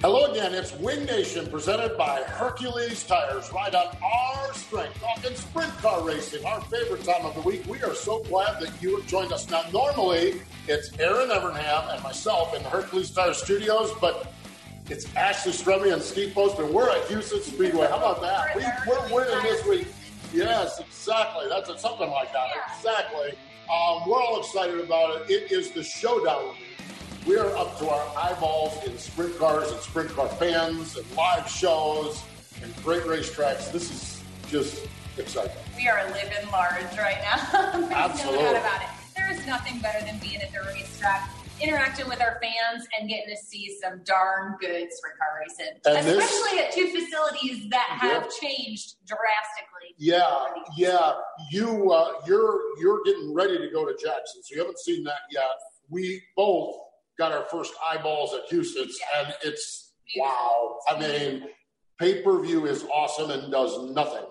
Hello 0.00 0.30
again. 0.30 0.54
It's 0.54 0.72
Winged 0.74 1.06
Nation 1.06 1.50
presented 1.50 1.98
by 1.98 2.22
Hercules 2.22 3.02
Tires. 3.02 3.52
Right 3.52 3.74
on 3.74 3.96
our 4.00 4.54
strength, 4.54 5.00
talking 5.00 5.34
sprint 5.34 5.76
car 5.78 6.04
racing, 6.04 6.44
our 6.44 6.60
favorite 6.60 7.02
time 7.02 7.26
of 7.26 7.34
the 7.34 7.40
week. 7.40 7.66
We 7.66 7.82
are 7.82 7.96
so 7.96 8.22
glad 8.22 8.60
that 8.60 8.80
you 8.80 8.96
have 8.96 9.08
joined 9.08 9.32
us. 9.32 9.50
Now, 9.50 9.64
normally 9.72 10.40
it's 10.68 10.96
Aaron 11.00 11.30
Evernham 11.30 11.92
and 11.92 12.00
myself 12.04 12.54
in 12.54 12.62
the 12.62 12.68
Hercules 12.68 13.10
Tires 13.10 13.42
studios, 13.42 13.90
but 14.00 14.32
it's 14.88 15.12
Ashley 15.16 15.50
Stremme 15.50 15.92
and 15.92 16.00
Steve 16.00 16.32
Postman. 16.32 16.72
We're 16.72 16.90
at 16.90 17.02
Huset's 17.08 17.46
Speedway. 17.46 17.88
How 17.88 17.96
about 17.96 18.20
that? 18.22 18.54
We, 18.54 18.62
we're 18.86 19.02
winning 19.12 19.42
this 19.42 19.66
week. 19.66 19.88
Yes, 20.32 20.78
exactly. 20.78 21.46
That's 21.48 21.70
a, 21.70 21.76
something 21.76 22.08
like 22.08 22.32
that. 22.32 22.50
Exactly. 22.76 23.30
Um, 23.68 24.08
we're 24.08 24.22
all 24.22 24.38
excited 24.38 24.78
about 24.78 25.22
it. 25.22 25.28
It 25.28 25.50
is 25.50 25.72
the 25.72 25.82
showdown 25.82 26.50
week. 26.50 26.67
We 27.26 27.36
are 27.36 27.54
up 27.56 27.78
to 27.78 27.88
our 27.90 28.16
eyeballs 28.16 28.82
in 28.86 28.96
sprint 28.98 29.36
cars 29.38 29.70
and 29.70 29.80
sprint 29.80 30.10
car 30.10 30.28
fans 30.28 30.96
and 30.96 31.04
live 31.16 31.48
shows 31.48 32.22
and 32.62 32.74
great 32.82 33.02
racetracks. 33.02 33.70
This 33.70 33.90
is 33.90 34.24
just 34.50 34.86
exciting. 35.18 35.52
We 35.76 35.88
are 35.88 36.04
living 36.06 36.50
large 36.50 36.96
right 36.96 37.18
now. 37.22 37.72
There's 37.80 37.90
Absolutely. 37.92 38.44
no 38.44 38.52
doubt 38.52 38.60
about 38.60 38.82
it. 38.82 38.88
There 39.14 39.30
is 39.30 39.46
nothing 39.46 39.78
better 39.80 40.04
than 40.06 40.18
being 40.20 40.40
at 40.40 40.52
the 40.52 40.60
racetrack, 40.68 41.28
interacting 41.60 42.08
with 42.08 42.22
our 42.22 42.40
fans, 42.40 42.86
and 42.98 43.08
getting 43.10 43.28
to 43.28 43.36
see 43.36 43.76
some 43.82 44.00
darn 44.04 44.56
good 44.58 44.88
sprint 44.90 45.18
car 45.18 45.38
racing. 45.40 45.78
And 45.84 46.06
this- 46.06 46.24
Especially 46.24 46.58
at 46.60 46.72
two 46.72 46.86
facilities 46.98 47.68
that 47.70 47.88
have 48.00 48.22
Yeah. 48.24 48.48
changed 48.48 48.94
drastically. 49.06 49.94
Yeah, 49.98 50.46
yeah. 50.78 51.12
You 51.50 51.92
uh, 51.92 52.12
you're 52.26 52.60
you're 52.80 53.02
getting 53.04 53.34
ready 53.34 53.58
to 53.58 53.68
go 53.70 53.84
to 53.84 53.92
Jackson, 53.92 54.42
so 54.42 54.54
you 54.54 54.60
haven't 54.60 54.78
seen 54.78 55.04
that 55.04 55.20
yet. 55.30 55.44
We 55.90 56.22
both 56.36 56.76
got 57.18 57.32
our 57.32 57.44
first 57.50 57.74
eyeballs 57.84 58.32
at 58.32 58.48
Huset's, 58.50 58.98
and 59.16 59.34
it's 59.42 59.92
wow. 60.16 60.78
I 60.88 60.98
mean, 60.98 61.44
pay 61.98 62.22
per 62.22 62.40
view 62.40 62.66
is 62.66 62.84
awesome 62.84 63.30
and 63.30 63.52
does 63.52 63.90
nothing 63.90 64.24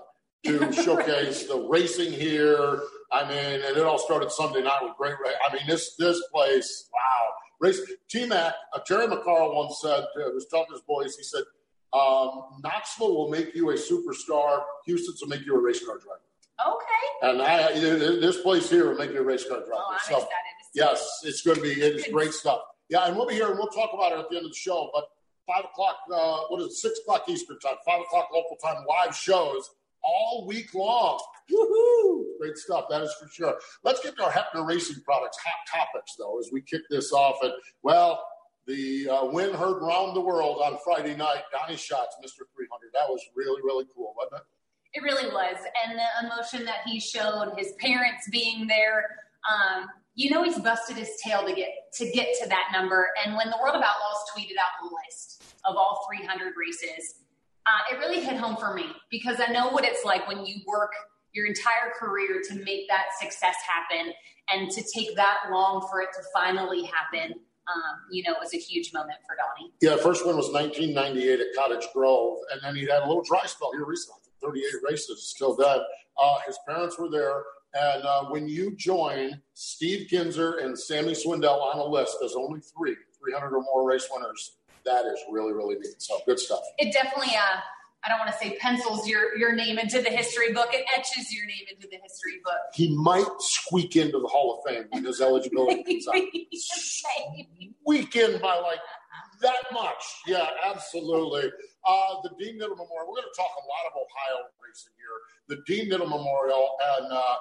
to 0.45 0.71
showcase 0.83 1.45
the 1.47 1.67
racing 1.69 2.13
here. 2.13 2.81
I 3.11 3.27
mean, 3.27 3.61
and 3.65 3.77
it 3.77 3.83
all 3.83 3.99
started 3.99 4.31
Sunday 4.31 4.63
night 4.63 4.79
with 4.81 4.95
great 4.97 5.15
race. 5.23 5.35
I 5.47 5.53
mean, 5.53 5.63
this 5.67 5.95
this 5.97 6.21
place, 6.33 6.89
wow. 6.93 7.27
Race 7.59 7.81
T 8.09 8.25
Mac, 8.25 8.53
uh, 8.73 8.79
Terry 8.85 9.07
McCarl 9.07 9.55
once 9.55 9.79
said, 9.81 10.03
uh, 10.03 10.29
was 10.33 10.47
telling 10.49 10.67
his 10.71 10.81
boys, 10.81 11.15
he 11.15 11.23
said, 11.23 11.43
um, 11.91 12.61
Knoxville 12.63 13.15
will 13.15 13.29
make 13.29 13.55
you 13.55 13.71
a 13.71 13.73
superstar. 13.73 14.61
Huset's 14.87 15.21
will 15.21 15.29
make 15.29 15.45
you 15.45 15.55
a 15.55 15.61
race 15.61 15.83
car 15.85 15.97
driver. 15.97 16.21
Okay. 16.67 17.29
And 17.29 17.41
I, 17.41 17.73
this 18.19 18.41
place 18.41 18.69
here 18.69 18.89
will 18.89 18.97
make 18.97 19.11
you 19.11 19.19
a 19.19 19.23
race 19.23 19.47
car 19.47 19.57
driver. 19.57 19.71
Well, 19.71 19.87
I'm 19.91 19.99
so, 20.03 20.15
excited 20.17 20.47
yes, 20.77 21.21
it's 21.23 21.41
going 21.41 21.57
to 21.57 21.63
be, 21.63 21.71
it 21.71 21.95
is 21.95 22.07
great 22.11 22.33
stuff. 22.33 22.61
Yeah, 22.89 23.05
and 23.05 23.15
we'll 23.15 23.27
be 23.27 23.35
here 23.35 23.49
and 23.49 23.57
we'll 23.57 23.67
talk 23.67 23.91
about 23.93 24.13
it 24.13 24.19
at 24.19 24.29
the 24.29 24.37
end 24.37 24.45
of 24.45 24.51
the 24.51 24.57
show. 24.57 24.89
But 24.93 25.05
five 25.45 25.65
o'clock, 25.65 25.97
uh, 26.11 26.47
what 26.49 26.61
is 26.61 26.67
it, 26.67 26.73
six 26.73 26.99
o'clock 26.99 27.27
Eastern 27.27 27.59
time, 27.59 27.75
five 27.85 28.01
o'clock 28.01 28.29
local 28.33 28.57
time, 28.63 28.85
live 28.87 29.15
shows 29.15 29.69
all 30.03 30.45
week 30.47 30.73
long. 30.73 31.19
Woohoo! 31.51 32.23
Great 32.39 32.57
stuff, 32.57 32.85
that 32.89 33.01
is 33.01 33.13
for 33.21 33.27
sure. 33.29 33.57
Let's 33.83 34.01
get 34.01 34.15
to 34.17 34.23
our 34.23 34.31
Hepner 34.31 34.67
Racing 34.67 35.01
Products 35.03 35.37
hot 35.43 35.79
topics, 35.79 36.15
though, 36.17 36.39
as 36.39 36.49
we 36.51 36.61
kick 36.61 36.81
this 36.89 37.11
off. 37.11 37.37
And, 37.41 37.53
well, 37.83 38.23
the 38.67 39.09
uh, 39.09 39.25
win 39.25 39.53
heard 39.53 39.81
round 39.81 40.15
the 40.15 40.21
world 40.21 40.61
on 40.63 40.77
Friday 40.83 41.15
night. 41.15 41.43
Donny 41.51 41.77
Schatz, 41.77 42.15
Mr. 42.23 42.43
300. 42.55 42.91
That 42.93 43.09
was 43.09 43.21
really, 43.35 43.61
really 43.63 43.85
cool, 43.95 44.13
wasn't 44.17 44.41
it? 44.41 44.99
It 44.99 45.03
really 45.03 45.29
was. 45.29 45.57
And 45.85 45.97
the 45.97 46.27
emotion 46.27 46.65
that 46.65 46.79
he 46.85 46.99
showed, 46.99 47.53
his 47.57 47.73
parents 47.79 48.27
being 48.29 48.67
there, 48.67 49.05
um, 49.49 49.87
you 50.17 50.31
know 50.31 50.43
he's 50.43 50.57
busted 50.57 50.97
his 50.97 51.11
tail 51.23 51.45
to 51.45 51.53
get 51.53 51.69
to 51.93 52.09
get 52.11 52.29
to 52.41 52.49
that 52.49 52.69
number. 52.73 53.09
And 53.23 53.37
when 53.37 53.49
the 53.49 53.57
World 53.61 53.75
of 53.75 53.81
Outlaws 53.81 54.25
tweeted 54.35 54.57
out 54.59 54.73
the 54.81 54.89
list 54.89 55.43
of 55.63 55.75
all 55.77 56.05
300 56.09 56.53
races, 56.57 57.21
uh, 57.67 57.93
it 57.93 57.99
really 57.99 58.19
hit 58.19 58.35
home 58.35 58.57
for 58.57 58.73
me 58.73 58.85
because 59.11 59.37
I 59.39 59.51
know 59.53 59.69
what 59.69 59.85
it's 59.85 60.03
like 60.03 60.27
when 60.27 60.43
you 60.43 60.55
work 60.65 60.91
your 61.33 61.45
entire 61.45 61.93
career 61.99 62.41
to 62.49 62.55
make 62.55 62.87
that 62.89 63.05
success 63.21 63.55
happen 63.65 64.11
and 64.51 64.71
to 64.71 64.83
take 64.95 65.15
that 65.15 65.37
long 65.51 65.87
for 65.87 66.01
it 66.01 66.09
to 66.13 66.23
finally 66.33 66.83
happen. 66.83 67.35
Um, 67.67 67.99
you 68.09 68.23
know, 68.23 68.31
it 68.31 68.39
was 68.41 68.55
a 68.55 68.57
huge 68.57 68.93
moment 68.93 69.19
for 69.27 69.35
Donny. 69.35 69.71
Yeah, 69.81 70.01
first 70.01 70.25
one 70.25 70.35
was 70.35 70.51
1998 70.51 71.39
at 71.41 71.47
Cottage 71.55 71.87
Grove, 71.93 72.39
and 72.51 72.61
then 72.63 72.75
he 72.75 72.81
had 72.89 73.03
a 73.03 73.07
little 73.07 73.23
dry 73.23 73.45
spell 73.45 73.71
here 73.73 73.85
recently. 73.85 74.21
38 74.41 74.63
races, 74.89 75.27
still 75.27 75.55
dead. 75.55 75.81
Uh, 76.17 76.35
his 76.47 76.57
parents 76.67 76.97
were 76.97 77.09
there, 77.09 77.43
and 77.73 78.03
uh, 78.03 78.25
when 78.25 78.47
you 78.47 78.75
join 78.75 79.41
Steve 79.53 80.07
Kinzer 80.09 80.57
and 80.57 80.77
Sammy 80.77 81.13
Swindell 81.13 81.61
on 81.61 81.79
a 81.79 81.83
list, 81.83 82.17
there's 82.19 82.35
only 82.35 82.59
three, 82.59 82.95
300 83.19 83.55
or 83.55 83.61
more 83.61 83.87
race 83.87 84.07
winners. 84.11 84.57
That 84.85 85.05
is 85.05 85.19
really, 85.31 85.53
really 85.53 85.75
neat. 85.75 86.01
So 86.01 86.19
good 86.25 86.39
stuff. 86.39 86.61
it 86.77 86.93
definitely 86.93 87.35
uh 87.35 87.59
I 88.05 88.09
don't 88.09 88.19
want 88.19 88.31
to 88.31 88.37
say 88.37 88.55
pencils 88.59 89.07
your 89.07 89.37
your 89.37 89.53
name 89.53 89.77
into 89.79 90.01
the 90.01 90.09
history 90.09 90.53
book. 90.53 90.69
It 90.71 90.85
etches 90.95 91.33
your 91.33 91.45
name 91.45 91.65
into 91.69 91.87
the 91.91 91.97
history 92.01 92.39
book. 92.43 92.55
He 92.73 92.95
might 92.95 93.27
squeak 93.39 93.97
into 93.97 94.19
the 94.19 94.27
Hall 94.27 94.57
of 94.57 94.71
Fame 94.71 94.85
when 94.91 95.03
his 95.03 95.19
eligibility 95.19 95.83
comes 95.83 96.07
out. 96.07 96.15
Squeak 96.53 98.15
in 98.15 98.39
by 98.39 98.55
like 98.59 98.79
that 99.41 99.63
much. 99.73 100.03
Yeah, 100.25 100.47
absolutely. 100.65 101.51
Uh, 101.85 102.15
the 102.23 102.29
Dean 102.39 102.55
Knittel 102.59 102.77
Memorial. 102.77 103.07
We're 103.07 103.19
going 103.19 103.31
to 103.31 103.37
talk 103.37 103.51
a 103.51 103.65
lot 103.67 103.83
of 103.87 103.93
Ohio 103.95 104.45
racing 104.63 104.93
here. 104.95 105.57
The 105.57 105.63
Dean 105.67 105.89
Knittel 105.89 106.09
Memorial, 106.09 106.77
and 106.97 107.11
uh, 107.11 107.35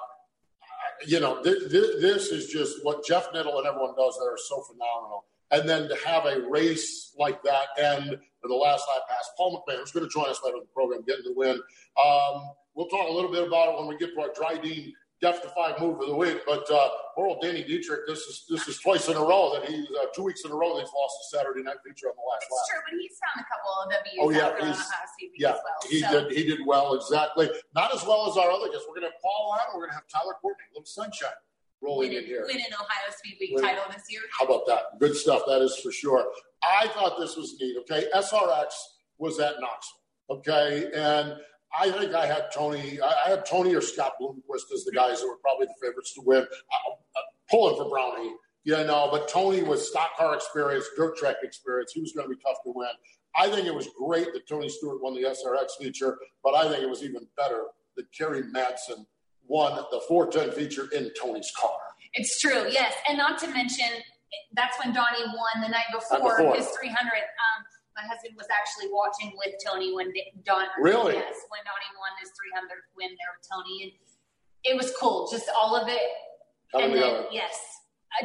you 1.05 1.19
know, 1.19 1.43
th- 1.43 1.69
th- 1.69 2.01
this 2.01 2.27
is 2.27 2.47
just 2.47 2.83
what 2.83 3.05
Jeff 3.05 3.31
Knittel 3.31 3.57
and 3.57 3.67
everyone 3.67 3.95
does 3.95 4.17
there 4.19 4.35
is 4.35 4.47
so 4.47 4.61
phenomenal. 4.61 5.25
And 5.51 5.67
then 5.67 5.87
to 5.87 5.95
have 6.05 6.25
a 6.25 6.41
race 6.49 7.13
like 7.17 7.41
that 7.43 7.67
end 7.77 8.17
for 8.41 8.47
the 8.47 8.55
last 8.55 8.85
lap 8.93 9.03
pass, 9.09 9.29
Paul 9.37 9.63
McMahan, 9.67 9.79
who's 9.79 9.91
going 9.91 10.05
to 10.05 10.11
join 10.11 10.29
us 10.29 10.41
later 10.43 10.57
in 10.57 10.63
the 10.63 10.73
program, 10.73 11.03
getting 11.07 11.23
the 11.23 11.33
win. 11.33 11.59
Um, 12.03 12.41
we'll 12.75 12.87
talk 12.87 13.07
a 13.09 13.11
little 13.11 13.31
bit 13.31 13.47
about 13.47 13.69
it 13.69 13.79
when 13.79 13.87
we 13.87 13.97
get 13.97 14.13
to 14.13 14.21
our 14.21 14.29
Drydene 14.29 14.91
Death 15.19 15.41
Defy 15.41 15.73
move 15.79 15.99
of 15.99 16.07
the 16.07 16.15
week. 16.15 16.41
But 16.45 16.69
uh, 16.69 16.89
poor 17.15 17.27
old 17.27 17.41
Danny 17.41 17.63
Dietrich, 17.63 18.01
this 18.07 18.19
is 18.19 18.45
this 18.49 18.67
is 18.67 18.77
twice 18.79 19.07
in 19.07 19.17
a 19.17 19.19
row 19.19 19.51
that 19.53 19.65
he's 19.69 19.87
uh, 19.89 20.05
two 20.15 20.23
weeks 20.23 20.41
in 20.45 20.51
a 20.51 20.55
row 20.55 20.75
that 20.75 20.81
he's 20.81 20.93
lost 20.93 21.15
a 21.33 21.37
Saturday 21.37 21.63
night 21.63 21.77
feature 21.85 22.07
on 22.07 22.13
the 22.15 22.21
last 22.29 22.45
It's 22.45 22.53
lap. 22.53 22.65
true, 22.69 22.81
but 22.85 23.01
he's 23.01 23.17
found 23.17 23.37
a 23.41 23.47
couple 23.49 23.71
of 23.81 23.91
W's 23.91 24.19
Oh, 24.21 24.29
yeah, 24.29 24.45
out 24.45 24.53
there 24.53 24.61
on 24.61 24.73
he's- 24.73 24.77
Ohio 24.85 25.07
State 25.17 25.31
Beat 25.33 25.41
Yeah, 25.41 25.49
as 25.53 25.59
well. 25.65 25.89
he 25.89 25.99
so. 26.01 26.11
did. 26.29 26.37
He 26.37 26.43
did 26.45 26.59
well. 26.67 26.93
Exactly. 26.93 27.49
Not 27.73 27.95
as 27.95 28.05
well 28.05 28.29
as 28.29 28.37
our 28.37 28.51
other 28.51 28.69
guests. 28.69 28.85
We're 28.87 29.01
going 29.01 29.09
to 29.09 29.13
have 29.15 29.21
Paul 29.23 29.57
on. 29.57 29.65
We're 29.73 29.81
going 29.81 29.89
to 29.91 29.95
have 29.95 30.07
Tyler 30.07 30.35
Courtney, 30.41 30.65
little 30.73 30.85
sunshine 30.85 31.33
rolling 31.81 32.09
in 32.09 32.15
Winning, 32.21 32.27
here. 32.29 32.43
winning 32.45 32.65
Ohio 32.73 33.09
Speed 33.17 33.37
Week 33.39 33.51
Win- 33.53 33.63
title 33.63 33.83
this 33.89 34.05
year. 34.09 34.21
How 34.37 34.45
about 34.45 34.65
that? 34.67 34.99
Good 34.99 35.15
stuff. 35.15 35.41
That 35.47 35.61
is 35.61 35.75
for 35.81 35.91
sure. 35.91 36.25
I 36.61 36.87
thought 36.89 37.17
this 37.19 37.35
was 37.35 37.57
neat. 37.59 37.75
Okay, 37.89 38.05
SRX 38.13 38.69
was 39.17 39.39
at 39.39 39.55
Knoxville. 39.59 39.97
Okay, 40.29 40.89
and 40.93 41.33
I 41.77 41.91
think 41.91 42.13
I 42.13 42.25
had 42.25 42.45
Tony. 42.53 42.99
I 43.01 43.29
had 43.29 43.45
Tony 43.45 43.75
or 43.75 43.81
Scott 43.81 44.13
Bloomquist 44.21 44.71
as 44.73 44.83
the 44.85 44.91
guys 44.93 45.21
that 45.21 45.27
were 45.27 45.37
probably 45.37 45.67
the 45.67 45.75
favorites 45.81 46.13
to 46.15 46.21
win. 46.21 46.45
Pulling 47.49 47.77
for 47.77 47.89
Brownie. 47.89 48.33
Yeah, 48.65 48.83
no, 48.83 49.07
but 49.09 49.29
Tony 49.29 49.63
with 49.63 49.81
stock 49.81 50.17
car 50.17 50.35
experience, 50.35 50.85
dirt 50.97 51.15
track 51.15 51.37
experience, 51.41 51.93
he 51.93 52.01
was 52.01 52.11
going 52.11 52.27
to 52.27 52.35
be 52.35 52.41
tough 52.41 52.57
to 52.65 52.73
win. 52.75 52.89
I 53.37 53.49
think 53.49 53.65
it 53.65 53.73
was 53.73 53.87
great 53.97 54.33
that 54.33 54.47
Tony 54.47 54.67
Stewart 54.67 55.01
won 55.01 55.13
the 55.13 55.21
SRX 55.21 55.77
feature, 55.79 56.17
but 56.43 56.53
I 56.53 56.67
think 56.67 56.83
it 56.83 56.89
was 56.89 57.03
even 57.03 57.25
better 57.37 57.63
that 57.95 58.11
Kerry 58.11 58.43
Madsen 58.43 59.05
won 59.47 59.75
the 59.91 60.01
410 60.07 60.57
feature 60.57 60.89
in 60.93 61.11
Tony's 61.19 61.51
car. 61.57 61.77
It's 62.13 62.41
true, 62.41 62.67
yes. 62.69 62.93
And 63.07 63.17
not 63.17 63.39
to 63.39 63.47
mention, 63.47 63.87
that's 64.53 64.77
when 64.83 64.93
Donny 64.93 65.23
won 65.27 65.61
the 65.61 65.69
night 65.69 65.85
before, 65.93 66.19
before. 66.19 66.55
his 66.55 66.67
300. 66.67 66.97
Um, 66.97 67.56
my 67.97 68.05
husband 68.07 68.35
was 68.37 68.45
actually 68.53 68.93
watching 68.93 69.33
with 69.35 69.55
Tony 69.65 69.93
when 69.93 70.13
Don. 70.45 70.65
Really? 70.79 71.15
Yes, 71.15 71.35
when 71.49 71.61
Donny 71.65 71.89
won 71.97 72.13
his 72.21 72.29
300th 72.29 72.85
win 72.95 73.09
there 73.09 73.33
with 73.33 73.47
Tony, 73.49 73.83
and 73.83 73.91
it 74.63 74.77
was 74.77 74.93
cool. 74.99 75.27
Just 75.31 75.49
all 75.57 75.75
of 75.75 75.89
it. 75.89 75.99
Coming 76.71 76.91
and 76.91 77.01
then, 77.01 77.25
yes, 77.31 77.57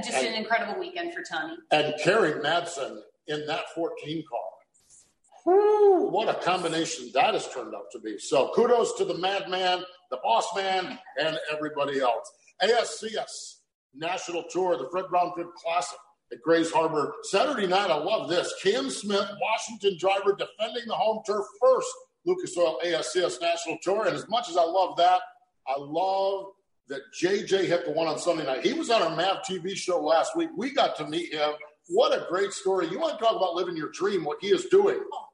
just 0.05 0.19
and, 0.19 0.27
an 0.29 0.35
incredible 0.35 0.79
weekend 0.79 1.15
for 1.15 1.23
Tony. 1.23 1.57
And 1.71 1.95
Kerry 2.03 2.43
Madsen 2.43 2.99
in 3.29 3.47
that 3.47 3.65
14 3.75 4.25
car. 4.29 4.41
Whew, 5.45 6.09
what 6.11 6.29
a 6.29 6.35
combination 6.41 7.11
that 7.15 7.35
has 7.35 7.49
turned 7.53 7.75
out 7.75 7.91
to 7.93 7.99
be. 7.99 8.19
So 8.19 8.53
kudos 8.55 8.95
to 8.99 9.05
the 9.05 9.17
madman, 9.17 9.83
the 10.11 10.19
boss 10.23 10.47
man, 10.55 10.99
and 11.21 11.39
everybody 11.51 12.01
else. 12.01 12.31
ASCS 12.63 13.57
National 13.95 14.45
Tour, 14.51 14.77
the 14.77 14.89
Fred 14.91 15.07
Brown 15.09 15.33
Classic 15.57 15.99
at 16.33 16.43
Grays 16.43 16.71
Harbor. 16.71 17.15
Saturday 17.23 17.67
night, 17.67 17.91
I 17.91 17.97
love 17.97 18.29
this. 18.29 18.55
Cam 18.63 18.91
Smith, 18.91 19.29
Washington 19.41 19.97
driver, 19.99 20.37
defending 20.37 20.87
the 20.87 20.95
home 20.95 21.23
turf 21.27 21.45
first 21.61 21.89
Lucas 22.25 22.57
Oil 22.57 22.79
ASCS 22.85 23.41
National 23.41 23.79
Tour. 23.83 24.07
And 24.07 24.17
as 24.17 24.29
much 24.29 24.49
as 24.49 24.57
I 24.57 24.65
love 24.65 24.97
that, 24.97 25.21
I 25.67 25.79
love 25.79 26.47
that 26.89 27.01
JJ 27.21 27.67
hit 27.67 27.85
the 27.85 27.93
one 27.93 28.09
on 28.09 28.19
Sunday 28.19 28.45
night. 28.45 28.65
He 28.65 28.73
was 28.73 28.91
on 28.91 29.03
our 29.03 29.15
MAV 29.15 29.39
TV 29.49 29.75
show 29.75 30.01
last 30.01 30.37
week. 30.37 30.51
We 30.57 30.73
got 30.73 30.97
to 30.97 31.07
meet 31.07 31.33
him. 31.33 31.53
What 31.89 32.13
a 32.13 32.27
great 32.29 32.53
story. 32.53 32.89
You 32.89 32.99
want 32.99 33.19
to 33.19 33.25
talk 33.25 33.37
about 33.37 33.55
living 33.55 33.77
your 33.77 33.91
dream, 33.91 34.25
what 34.25 34.39
he 34.41 34.49
is 34.49 34.67
doing. 34.67 34.99
Oh, 35.13 35.25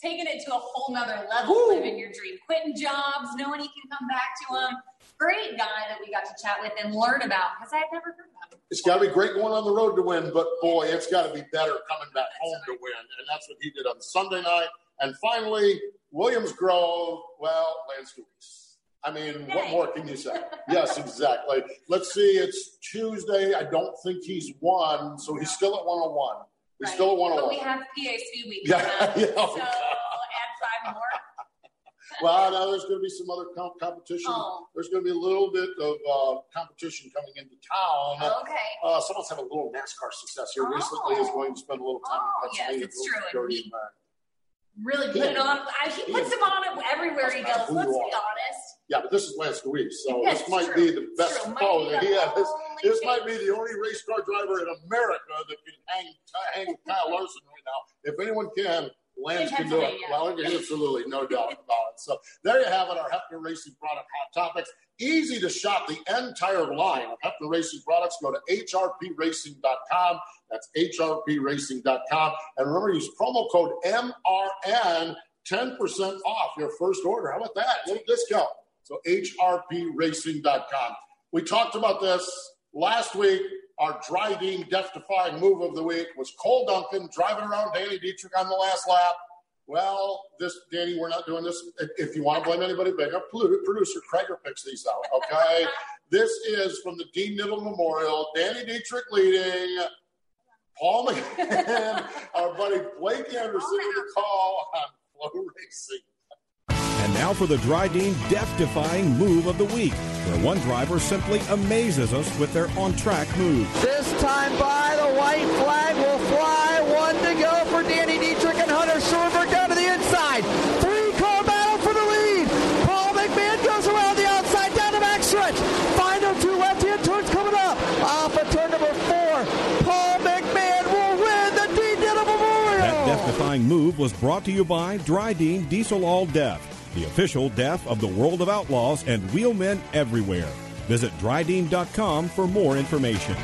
taking 0.00 0.26
it 0.26 0.44
to 0.44 0.54
a 0.54 0.58
whole 0.58 0.94
nother 0.94 1.26
level, 1.30 1.54
Woo. 1.54 1.74
living 1.74 1.98
your 1.98 2.10
dream, 2.12 2.36
quitting 2.46 2.76
jobs, 2.76 3.30
knowing 3.36 3.60
he 3.60 3.68
can 3.68 3.98
come 3.98 4.08
back 4.08 4.30
to 4.48 4.58
him 4.58 4.76
great 5.22 5.56
guy 5.56 5.86
that 5.88 5.98
we 6.04 6.10
got 6.10 6.24
to 6.24 6.34
chat 6.42 6.58
with 6.60 6.72
and 6.82 6.94
learn 6.94 7.22
about 7.22 7.54
because 7.54 7.72
I 7.72 7.78
had 7.78 7.90
never 7.92 8.10
heard 8.10 8.26
about. 8.26 8.41
It's 8.72 8.80
got 8.80 8.94
to 8.94 9.06
be 9.06 9.12
great 9.12 9.34
going 9.34 9.52
on 9.52 9.64
the 9.64 9.70
road 9.70 9.96
to 9.96 10.02
win, 10.02 10.30
but 10.32 10.46
boy, 10.62 10.86
it's 10.86 11.06
got 11.06 11.26
to 11.26 11.34
be 11.34 11.42
better 11.52 11.76
coming 11.90 12.08
back 12.14 12.28
home 12.40 12.56
to 12.64 12.70
win. 12.70 12.94
And 13.18 13.28
that's 13.30 13.46
what 13.46 13.58
he 13.60 13.68
did 13.68 13.84
on 13.84 14.00
Sunday 14.00 14.40
night. 14.40 14.68
And 15.00 15.14
finally, 15.18 15.78
Williams 16.10 16.52
Grove, 16.52 17.20
well, 17.38 17.84
Lance 17.94 18.14
Dewease. 18.18 18.76
I 19.04 19.12
mean, 19.12 19.46
what 19.54 19.68
more 19.68 19.88
can 19.88 20.08
you 20.08 20.16
say? 20.16 20.40
yes, 20.70 20.96
exactly. 20.96 21.62
Let's 21.90 22.14
see, 22.14 22.38
it's 22.38 22.78
Tuesday. 22.78 23.52
I 23.52 23.64
don't 23.64 23.94
think 24.02 24.24
he's 24.24 24.54
won, 24.60 25.18
so 25.18 25.36
he's 25.36 25.50
still 25.50 25.76
at 25.78 25.84
101. 25.84 26.36
He's 26.78 26.88
right. 26.88 26.94
still 26.94 27.10
at 27.10 27.18
101. 27.18 27.42
But 27.42 27.50
we 27.50 27.58
have 27.58 27.80
PAC 27.80 28.48
week. 28.48 28.62
Yeah, 28.64 28.78
yeah, 29.18 29.34
so 29.34 29.52
we'll 29.52 29.60
add 29.60 30.52
five 30.62 30.94
more 30.94 31.02
well, 32.22 32.50
now 32.52 32.70
there's 32.70 32.84
going 32.84 32.98
to 32.98 33.02
be 33.02 33.10
some 33.10 33.30
other 33.30 33.46
com- 33.56 33.72
competition. 33.80 34.26
Oh. 34.28 34.66
There's 34.74 34.88
going 34.88 35.04
to 35.04 35.08
be 35.10 35.16
a 35.16 35.18
little 35.18 35.50
bit 35.52 35.70
of 35.80 35.94
uh, 36.08 36.40
competition 36.54 37.10
coming 37.14 37.32
into 37.36 37.56
town. 37.66 38.22
Okay. 38.42 38.68
Uh, 38.84 39.00
someone's 39.00 39.28
having 39.28 39.44
a 39.44 39.48
little 39.48 39.72
NASCAR 39.74 40.12
success 40.12 40.52
here 40.54 40.64
oh. 40.66 40.74
recently. 40.74 41.16
Is 41.16 41.28
going 41.30 41.54
to 41.54 41.60
spend 41.60 41.80
a 41.80 41.84
little 41.84 42.00
time 42.00 42.20
oh, 42.20 42.44
in 42.44 42.50
Pennsylvania. 42.50 42.86
Yes, 42.86 42.94
it's 42.94 43.30
true. 43.30 43.48
He 43.48 43.70
really 44.82 45.08
put 45.08 45.30
it 45.30 45.36
on. 45.36 45.60
He 45.84 46.12
puts 46.12 46.32
him 46.32 46.42
on 46.42 46.82
everywhere 46.92 47.30
he 47.30 47.42
goes. 47.42 47.68
Let's 47.70 47.92
be 47.92 48.12
honest. 48.14 48.72
Yeah, 48.88 49.00
but 49.00 49.10
this 49.10 49.24
is 49.24 49.36
Lance 49.38 49.60
Dewease, 49.60 49.92
so 50.04 50.22
this 50.24 50.46
might 50.48 50.66
true. 50.66 50.74
be 50.74 50.90
the 50.90 51.08
best 51.16 51.40
Oh, 51.60 51.88
that 51.90 52.02
he 52.02 52.12
has. 52.12 52.28
This, 52.82 53.00
might 53.04 53.24
be 53.24 53.32
the 53.38 53.54
only 53.54 53.72
race 53.80 54.02
car 54.04 54.22
driver 54.24 54.60
in 54.60 54.66
America 54.84 55.32
that 55.48 55.56
can 55.64 55.74
hang, 55.86 56.12
hang 56.54 56.74
Kyle 56.86 57.10
Larson 57.10 57.40
right 57.46 57.64
now. 57.64 58.12
If 58.12 58.20
anyone 58.20 58.48
can, 58.56 58.90
Lance 59.16 59.50
can 59.50 59.68
do 59.68 59.80
it. 59.82 59.94
Well, 60.10 60.28
absolutely, 60.30 61.04
no 61.06 61.26
doubt 61.26 61.52
about 61.52 61.92
it. 61.92 61.98
So 61.98 62.18
there 62.44 62.60
you 62.60 62.66
have 62.66 62.88
it, 62.88 62.98
our 62.98 63.08
Hepner 63.10 63.40
Racing 63.42 63.74
product 63.78 64.08
hot 64.16 64.32
topics. 64.48 64.70
Easy 64.98 65.40
to 65.40 65.48
shop 65.48 65.88
the 65.88 65.98
entire 66.18 66.74
line 66.74 67.06
of 67.08 67.18
Hepner 67.24 67.50
Racing 67.50 67.80
products. 67.86 68.18
Go 68.22 68.32
to 68.32 68.40
hrpracing.com. 68.50 70.20
That's 70.50 70.68
hrpracing.com. 70.76 72.32
And 72.56 72.66
remember, 72.66 72.92
use 72.92 73.08
promo 73.20 73.50
code 73.50 73.72
MRN, 73.84 75.16
10% 75.50 76.20
off 76.24 76.52
your 76.58 76.70
first 76.78 77.04
order. 77.04 77.32
How 77.32 77.38
about 77.38 77.54
that? 77.54 77.78
Little 77.86 78.02
discount. 78.06 78.48
So 78.84 79.00
hrpracing.com. 79.06 80.92
We 81.32 81.42
talked 81.42 81.74
about 81.74 82.00
this 82.00 82.30
last 82.74 83.14
week 83.14 83.42
our 83.82 84.00
driving, 84.08 84.62
death-defying 84.70 85.40
move 85.40 85.60
of 85.60 85.74
the 85.74 85.82
week 85.82 86.06
was 86.16 86.32
Cole 86.38 86.64
Duncan 86.66 87.08
driving 87.12 87.44
around 87.44 87.74
Danny 87.74 87.98
Dietrich 87.98 88.32
on 88.38 88.48
the 88.48 88.54
last 88.54 88.88
lap. 88.88 89.14
Well, 89.66 90.22
this 90.38 90.56
Danny, 90.70 90.96
we're 90.96 91.08
not 91.08 91.26
doing 91.26 91.42
this. 91.42 91.60
If 91.96 92.14
you 92.14 92.22
want 92.22 92.44
to 92.44 92.48
blame 92.48 92.62
anybody, 92.62 92.92
big 92.96 93.12
up 93.12 93.28
producer 93.28 94.00
Krager 94.12 94.36
picks 94.44 94.62
these 94.62 94.86
out. 94.88 95.02
Okay, 95.16 95.66
this 96.10 96.30
is 96.46 96.80
from 96.84 96.96
the 96.96 97.06
Dean 97.12 97.36
Knittel 97.36 97.62
Memorial. 97.62 98.28
Danny 98.36 98.64
Dietrich 98.64 99.04
leading. 99.10 99.84
Paul 100.78 101.06
McCann, 101.08 102.06
our 102.34 102.56
buddy 102.56 102.82
Blake 103.00 103.34
Anderson 103.34 103.78
with 103.78 103.94
the 103.96 104.12
call 104.14 104.70
on 104.76 105.30
FloRacing. 105.32 106.11
And 107.02 107.12
now 107.14 107.32
for 107.32 107.48
the 107.48 107.56
Drydene 107.56 108.14
death-defying 108.30 109.18
move 109.18 109.48
of 109.48 109.58
the 109.58 109.64
week, 109.64 109.92
where 109.92 110.38
one 110.44 110.58
driver 110.58 111.00
simply 111.00 111.40
amazes 111.50 112.12
us 112.12 112.30
with 112.38 112.52
their 112.52 112.70
on-track 112.78 113.26
move. 113.36 113.66
This 113.82 114.08
time 114.20 114.56
by, 114.56 114.94
the 114.94 115.18
white 115.18 115.48
flag 115.58 115.96
will 115.96 116.18
fly. 116.30 116.80
One 116.94 117.16
to 117.16 117.34
go 117.42 117.64
for 117.74 117.82
Danny 117.82 118.20
Dietrich 118.20 118.54
and 118.54 118.70
Hunter 118.70 119.00
Schuerenberg 119.00 119.50
down 119.50 119.70
to 119.70 119.74
the 119.74 119.92
inside. 119.92 120.44
Three-car 120.78 121.42
battle 121.42 121.78
for 121.82 121.92
the 121.92 122.06
lead. 122.06 122.46
Paul 122.86 123.12
McMahan 123.14 123.64
goes 123.64 123.88
around 123.88 124.16
the 124.16 124.26
outside 124.26 124.72
down 124.76 124.92
the 124.92 125.00
back 125.00 125.24
stretch. 125.24 125.56
Final 125.98 126.40
two 126.40 126.54
left-hand 126.54 127.02
turns 127.04 127.28
coming 127.30 127.54
up. 127.54 127.76
Off 127.98 128.38
of 128.38 128.48
turn 128.52 128.70
number 128.70 128.94
four, 129.10 129.42
Paul 129.82 130.20
McMahan 130.20 130.86
will 130.86 131.18
win 131.18 131.50
the 131.58 131.66
Dean 131.74 131.96
Knittel 131.98 132.26
Memorial. 132.30 132.78
That 132.78 133.06
death-defying 133.06 133.64
move 133.64 133.98
was 133.98 134.12
brought 134.12 134.44
to 134.44 134.52
you 134.52 134.64
by 134.64 134.98
Drydene 134.98 135.68
Diesel 135.68 136.04
All 136.04 136.26
Death 136.26 136.68
the 136.94 137.04
official 137.04 137.48
DEF 137.50 137.86
of 137.86 138.00
the 138.00 138.06
World 138.06 138.42
of 138.42 138.48
Outlaws 138.48 139.06
and 139.06 139.22
wheelmen 139.30 139.80
everywhere. 139.92 140.52
Visit 140.88 141.12
drydene.com 141.18 142.28
for 142.28 142.46
more 142.46 142.76
information. 142.76 143.36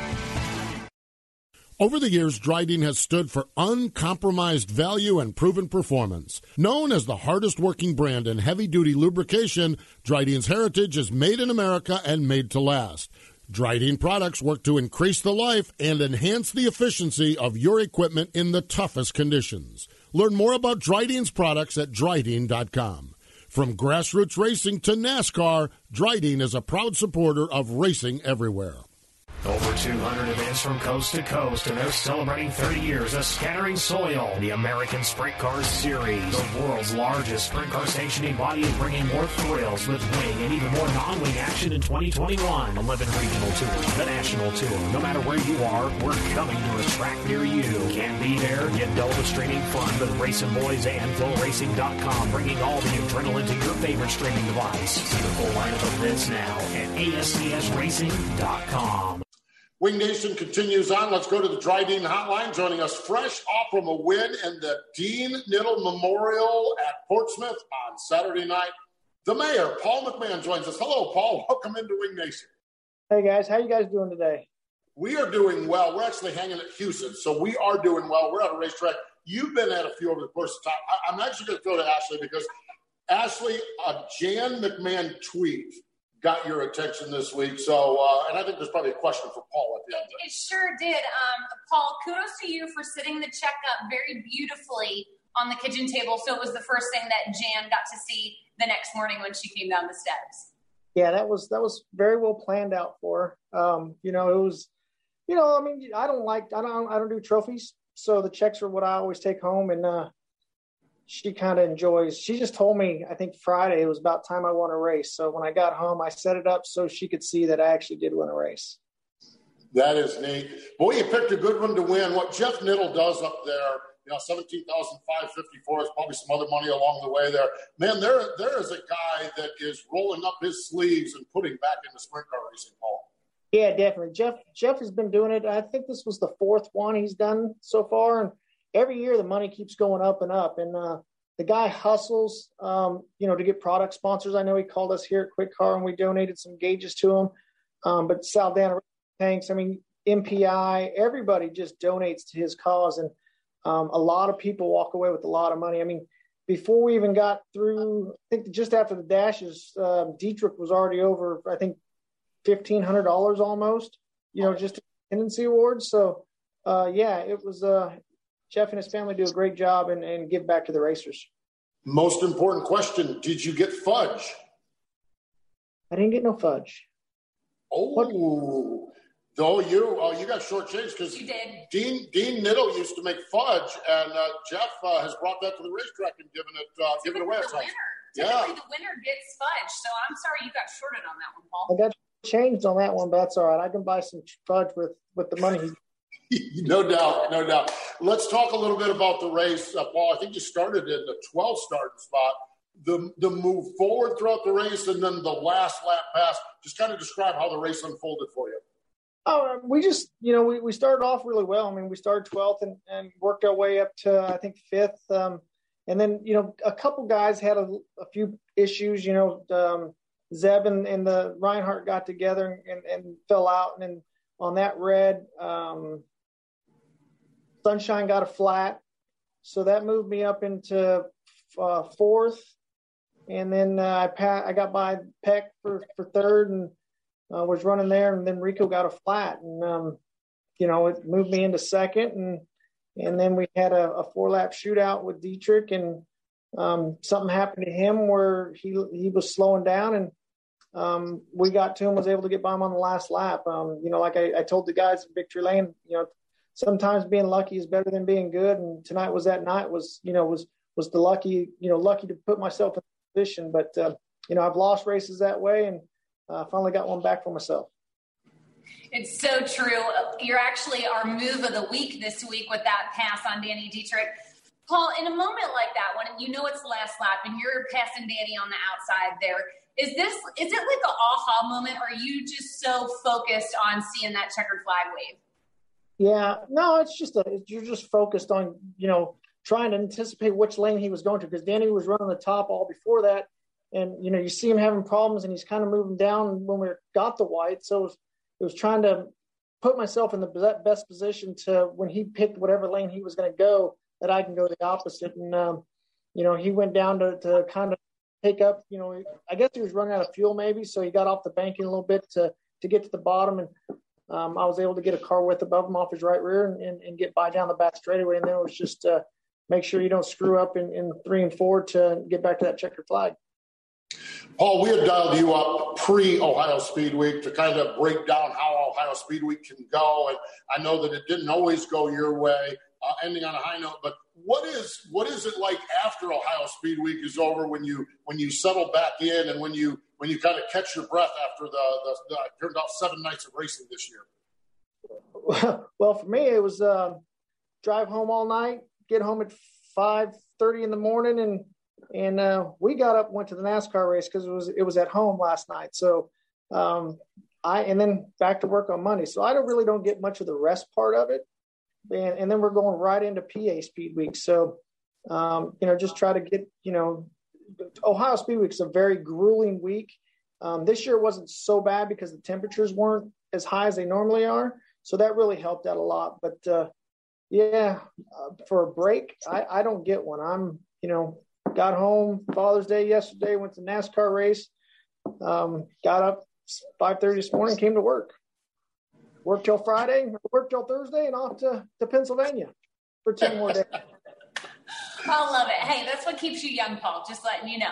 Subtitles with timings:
[1.81, 6.41] Over the years, Drydene has stood for uncompromised value and proven performance.
[6.57, 11.49] Known as the hardest working brand in heavy duty lubrication, Drydene's heritage is made in
[11.49, 13.09] America and made to last.
[13.49, 18.51] Drydene products work to increase the life and enhance the efficiency of your equipment in
[18.51, 19.87] the toughest conditions.
[20.11, 23.15] Learn more about Drydene's products at drydene.com.
[23.49, 28.83] From grassroots racing to NASCAR, Drydene is a proud supporter of racing everywhere.
[29.45, 34.29] Over 200 events from coast to coast, and they're celebrating 30 years of Scattering Soil,
[34.41, 36.29] the American Sprint Car Series.
[36.31, 40.67] The world's largest sprint car sanctioning body is bringing more thrills with wing and even
[40.73, 42.77] more non-wing action in 2021.
[42.77, 44.77] 11 regional tours, the national tour.
[44.91, 47.63] No matter where you are, we're coming to a track near you.
[47.93, 48.69] Can't be there?
[48.71, 53.73] Get double streaming fun with Racing Boys and FloRacing.com, bringing all the adrenaline to your
[53.75, 54.91] favorite streaming device.
[54.91, 59.23] See the full lineup of events now at ASCSRacing.com.
[59.81, 61.09] Winged Nation continues on.
[61.09, 62.53] Let's go to the Drydene Hotline.
[62.53, 67.97] Joining us fresh off from a win in the Dean Knittel Memorial at Portsmouth on
[67.97, 68.71] Saturday night.
[69.25, 70.77] The mayor, Paul McMahan, joins us.
[70.77, 71.45] Hello, Paul.
[71.49, 72.49] Welcome into Winged Nation.
[73.09, 74.49] Hey guys, how you guys doing today?
[74.95, 75.95] We are doing well.
[75.95, 78.33] We're actually hanging at Huset's, so we are doing well.
[78.33, 78.95] We're at a racetrack.
[79.23, 80.81] You've been at a few over the course of time.
[81.07, 82.45] I, am actually going to throw to Ashley because
[83.09, 85.73] Ashley, a Jan McMahan tweet
[86.21, 87.59] got your attention this week.
[87.59, 90.05] So, uh, and I think there's probably a question for Paul at the end.
[90.09, 90.95] It, it sure did.
[90.95, 95.07] Um, Paul, kudos to you for sitting the check up very beautifully
[95.39, 96.19] on the kitchen table.
[96.25, 99.33] So it was the first thing that Jan got to see the next morning when
[99.33, 100.51] she came down the steps.
[100.95, 103.37] Yeah, that was that was very well planned out for.
[103.53, 104.69] Um, you know, it was,
[105.27, 108.29] you know, I mean, I don't like I don't I don't do trophies, so the
[108.29, 110.09] checks are what I always take home, and uh,
[111.11, 112.19] she kind of enjoys.
[112.19, 115.13] She just told me, I think Friday it was about time I won a race.
[115.13, 117.69] So when I got home, I set it up so she could see that I
[117.69, 118.77] actually did win a race.
[119.73, 120.51] That is neat.
[120.77, 122.13] Boy, you picked a good one to win.
[122.13, 123.71] What Jeff Knittel does up there,
[124.05, 127.31] you know, seventeen thousand five fifty four is probably some other money along the way
[127.31, 127.49] there.
[127.79, 131.77] Man, there there is a guy that is rolling up his sleeves and putting back
[131.87, 133.11] into sprint car racing, Paul.
[133.51, 134.13] Yeah, definitely.
[134.13, 135.43] Jeff Jeff has been doing it.
[135.43, 138.31] I think this was the fourth one he's done so far, and
[138.73, 140.59] every year the money keeps going up and up.
[140.59, 140.99] And uh,
[141.37, 144.35] the guy hustles, um, you know, to get product sponsors.
[144.35, 147.15] I know he called us here at Quick Car and we donated some gauges to
[147.15, 147.29] him.
[147.85, 148.75] Um, but Saldana
[149.19, 152.97] tanks, I mean, MPI, everybody just donates to his cause.
[152.97, 153.09] And
[153.65, 155.81] um, a lot of people walk away with a lot of money.
[155.81, 156.05] I mean,
[156.47, 161.01] before we even got through, I think just after the dashes, um, Dietrich was already
[161.01, 161.77] over, I think,
[162.47, 163.97] $1,500 almost,
[164.33, 164.79] you know, just
[165.11, 165.89] tendency awards.
[165.89, 166.25] So,
[166.65, 167.95] uh, yeah, it was, uh,
[168.51, 171.27] Jeff and his family do a great job and, and give back to the racers.
[171.85, 174.33] Most important question: Did you get fudge?
[175.91, 176.85] I didn't get no fudge.
[177.71, 178.07] Oh, what?
[179.39, 181.15] oh, you oh you got short change because
[181.71, 185.63] Dean Dean Knittel used to make fudge, and uh, Jeff uh, has brought that to
[185.63, 187.37] the racetrack and given it uh, given away.
[187.37, 187.69] The winner.
[188.15, 188.25] Yeah.
[188.25, 189.69] The winner gets fudge.
[189.69, 191.77] So I'm sorry you got shorted on that one, Paul.
[191.77, 193.63] I got changed on that one, but that's all right.
[193.63, 195.71] I can buy some fudge with with the money
[196.55, 197.71] no doubt, no doubt.
[198.01, 200.13] Let's talk a little bit about the race, uh, Paul.
[200.15, 202.33] I think you started in the 12 starting spot.
[202.85, 206.37] The the move forward throughout the race, and then the last lap pass.
[206.63, 208.59] Just kind of describe how the race unfolded for you.
[209.25, 211.67] Oh, um, we just you know we, we started off really well.
[211.67, 215.01] I mean, we started 12th and, and worked our way up to I think fifth.
[215.09, 215.41] Um,
[215.87, 217.67] and then you know a couple guys had a,
[217.99, 219.03] a few issues.
[219.05, 219.93] You know, um,
[220.33, 224.01] Zeb and, and the Reinhardt got together and, and fell out, and then
[224.39, 225.25] on that red.
[225.37, 226.03] Um,
[227.63, 228.79] Sunshine got a flat,
[229.41, 231.03] so that moved me up into
[231.61, 232.41] uh, fourth,
[233.27, 236.69] and then uh, I pa- I got by Peck for for third, and
[237.33, 239.97] uh, was running there, and then Rico got a flat, and um,
[240.57, 242.39] you know it moved me into second, and
[242.97, 246.03] and then we had a, a four lap shootout with Dietrich, and
[246.57, 250.11] um, something happened to him where he he was slowing down, and
[250.73, 253.45] um, we got to him, was able to get by him on the last lap.
[253.47, 256.05] Um, you know, like I, I told the guys in Victory Lane, you know,
[256.53, 258.57] sometimes being lucky is better than being good.
[258.57, 262.07] And tonight was that night was, you know, was, was the lucky, you know, lucky
[262.07, 263.51] to put myself in position.
[263.51, 263.95] But, uh,
[264.27, 265.81] you know, I've lost races that way and
[266.29, 267.67] uh, finally got one back for myself.
[268.91, 269.83] It's so true.
[270.19, 274.09] You're actually our move of the week this week with that pass on Danny Dietrich.
[274.67, 277.65] Paul, in a moment like that, when you know it's the last lap and you're
[277.73, 279.41] passing Danny on the outside there,
[279.77, 283.81] is this is it like an aha moment or are you just so focused on
[283.81, 285.17] seeing that checkered flag wave?
[285.99, 290.57] Yeah, no, it's just a, you're just focused on you know trying to anticipate which
[290.57, 293.25] lane he was going to because Danny was running the top all before that,
[293.73, 296.59] and you know you see him having problems and he's kind of moving down when
[296.59, 297.97] we got the white, so it was,
[298.39, 299.05] it was trying to
[299.61, 303.29] put myself in the best position to when he picked whatever lane he was going
[303.29, 305.63] to go that I can go the opposite, and um,
[306.15, 307.79] you know he went down to to kind of
[308.23, 310.91] take up, you know, I guess he was running out of fuel maybe, so he
[310.91, 313.39] got off the banking a little bit to to get to the bottom.
[313.39, 313.49] And
[314.09, 316.45] um, I was able to get a car width above him off his right rear
[316.47, 318.17] and, and, and get by down the back straightaway.
[318.17, 319.01] And then it was just uh,
[319.49, 322.45] make sure you don't screw up in, in three and four to get back to
[322.45, 323.13] that checkered flag.
[324.37, 328.31] Paul, we had dialed you up pre Ohio Speed Week to kind of break down
[328.31, 330.09] how Ohio Speed Week can go.
[330.09, 330.17] And
[330.55, 332.55] I know that it didn't always go your way,
[332.87, 333.77] uh, ending on a high note.
[333.83, 337.85] But what is what is it like after Ohio Speed Week is over when you
[338.05, 341.11] when you settle back in and when you when you kind of catch your breath
[341.29, 344.01] after the, the, the turned out seven nights of racing this year?
[345.77, 346.95] Well, for me, it was uh,
[347.63, 349.31] drive home all night, get home at
[349.75, 351.45] five thirty in the morning, and
[351.93, 354.77] and uh, we got up, went to the NASCAR race because it was it was
[354.77, 355.69] at home last night.
[355.73, 356.09] So
[356.51, 356.97] um,
[357.43, 359.05] I and then back to work on Monday.
[359.05, 361.21] So I don't really don't get much of the rest part of it,
[361.91, 364.15] and and then we're going right into PA Speed Week.
[364.15, 364.57] So
[365.09, 367.07] um, you know, just try to get you know
[367.83, 369.93] Ohio Speed Week is a very grueling week.
[370.41, 374.25] Um, this year wasn't so bad because the temperatures weren't as high as they normally
[374.25, 376.19] are, so that really helped out a lot.
[376.21, 376.69] But uh,
[377.29, 377.79] yeah,
[378.17, 380.19] uh, for a break, I, I don't get one.
[380.21, 381.19] I'm you know
[381.55, 384.47] got home Father's Day yesterday, went to NASCAR race,
[385.21, 386.23] um, got up
[386.81, 388.13] 5:30 this morning, came to work,
[389.23, 392.49] worked till Friday, worked till Thursday, and off to, to Pennsylvania
[393.03, 393.65] for ten more days.
[395.05, 395.65] I love it.
[395.65, 397.03] Hey, that's what keeps you young, Paul.
[397.07, 397.71] Just letting you know.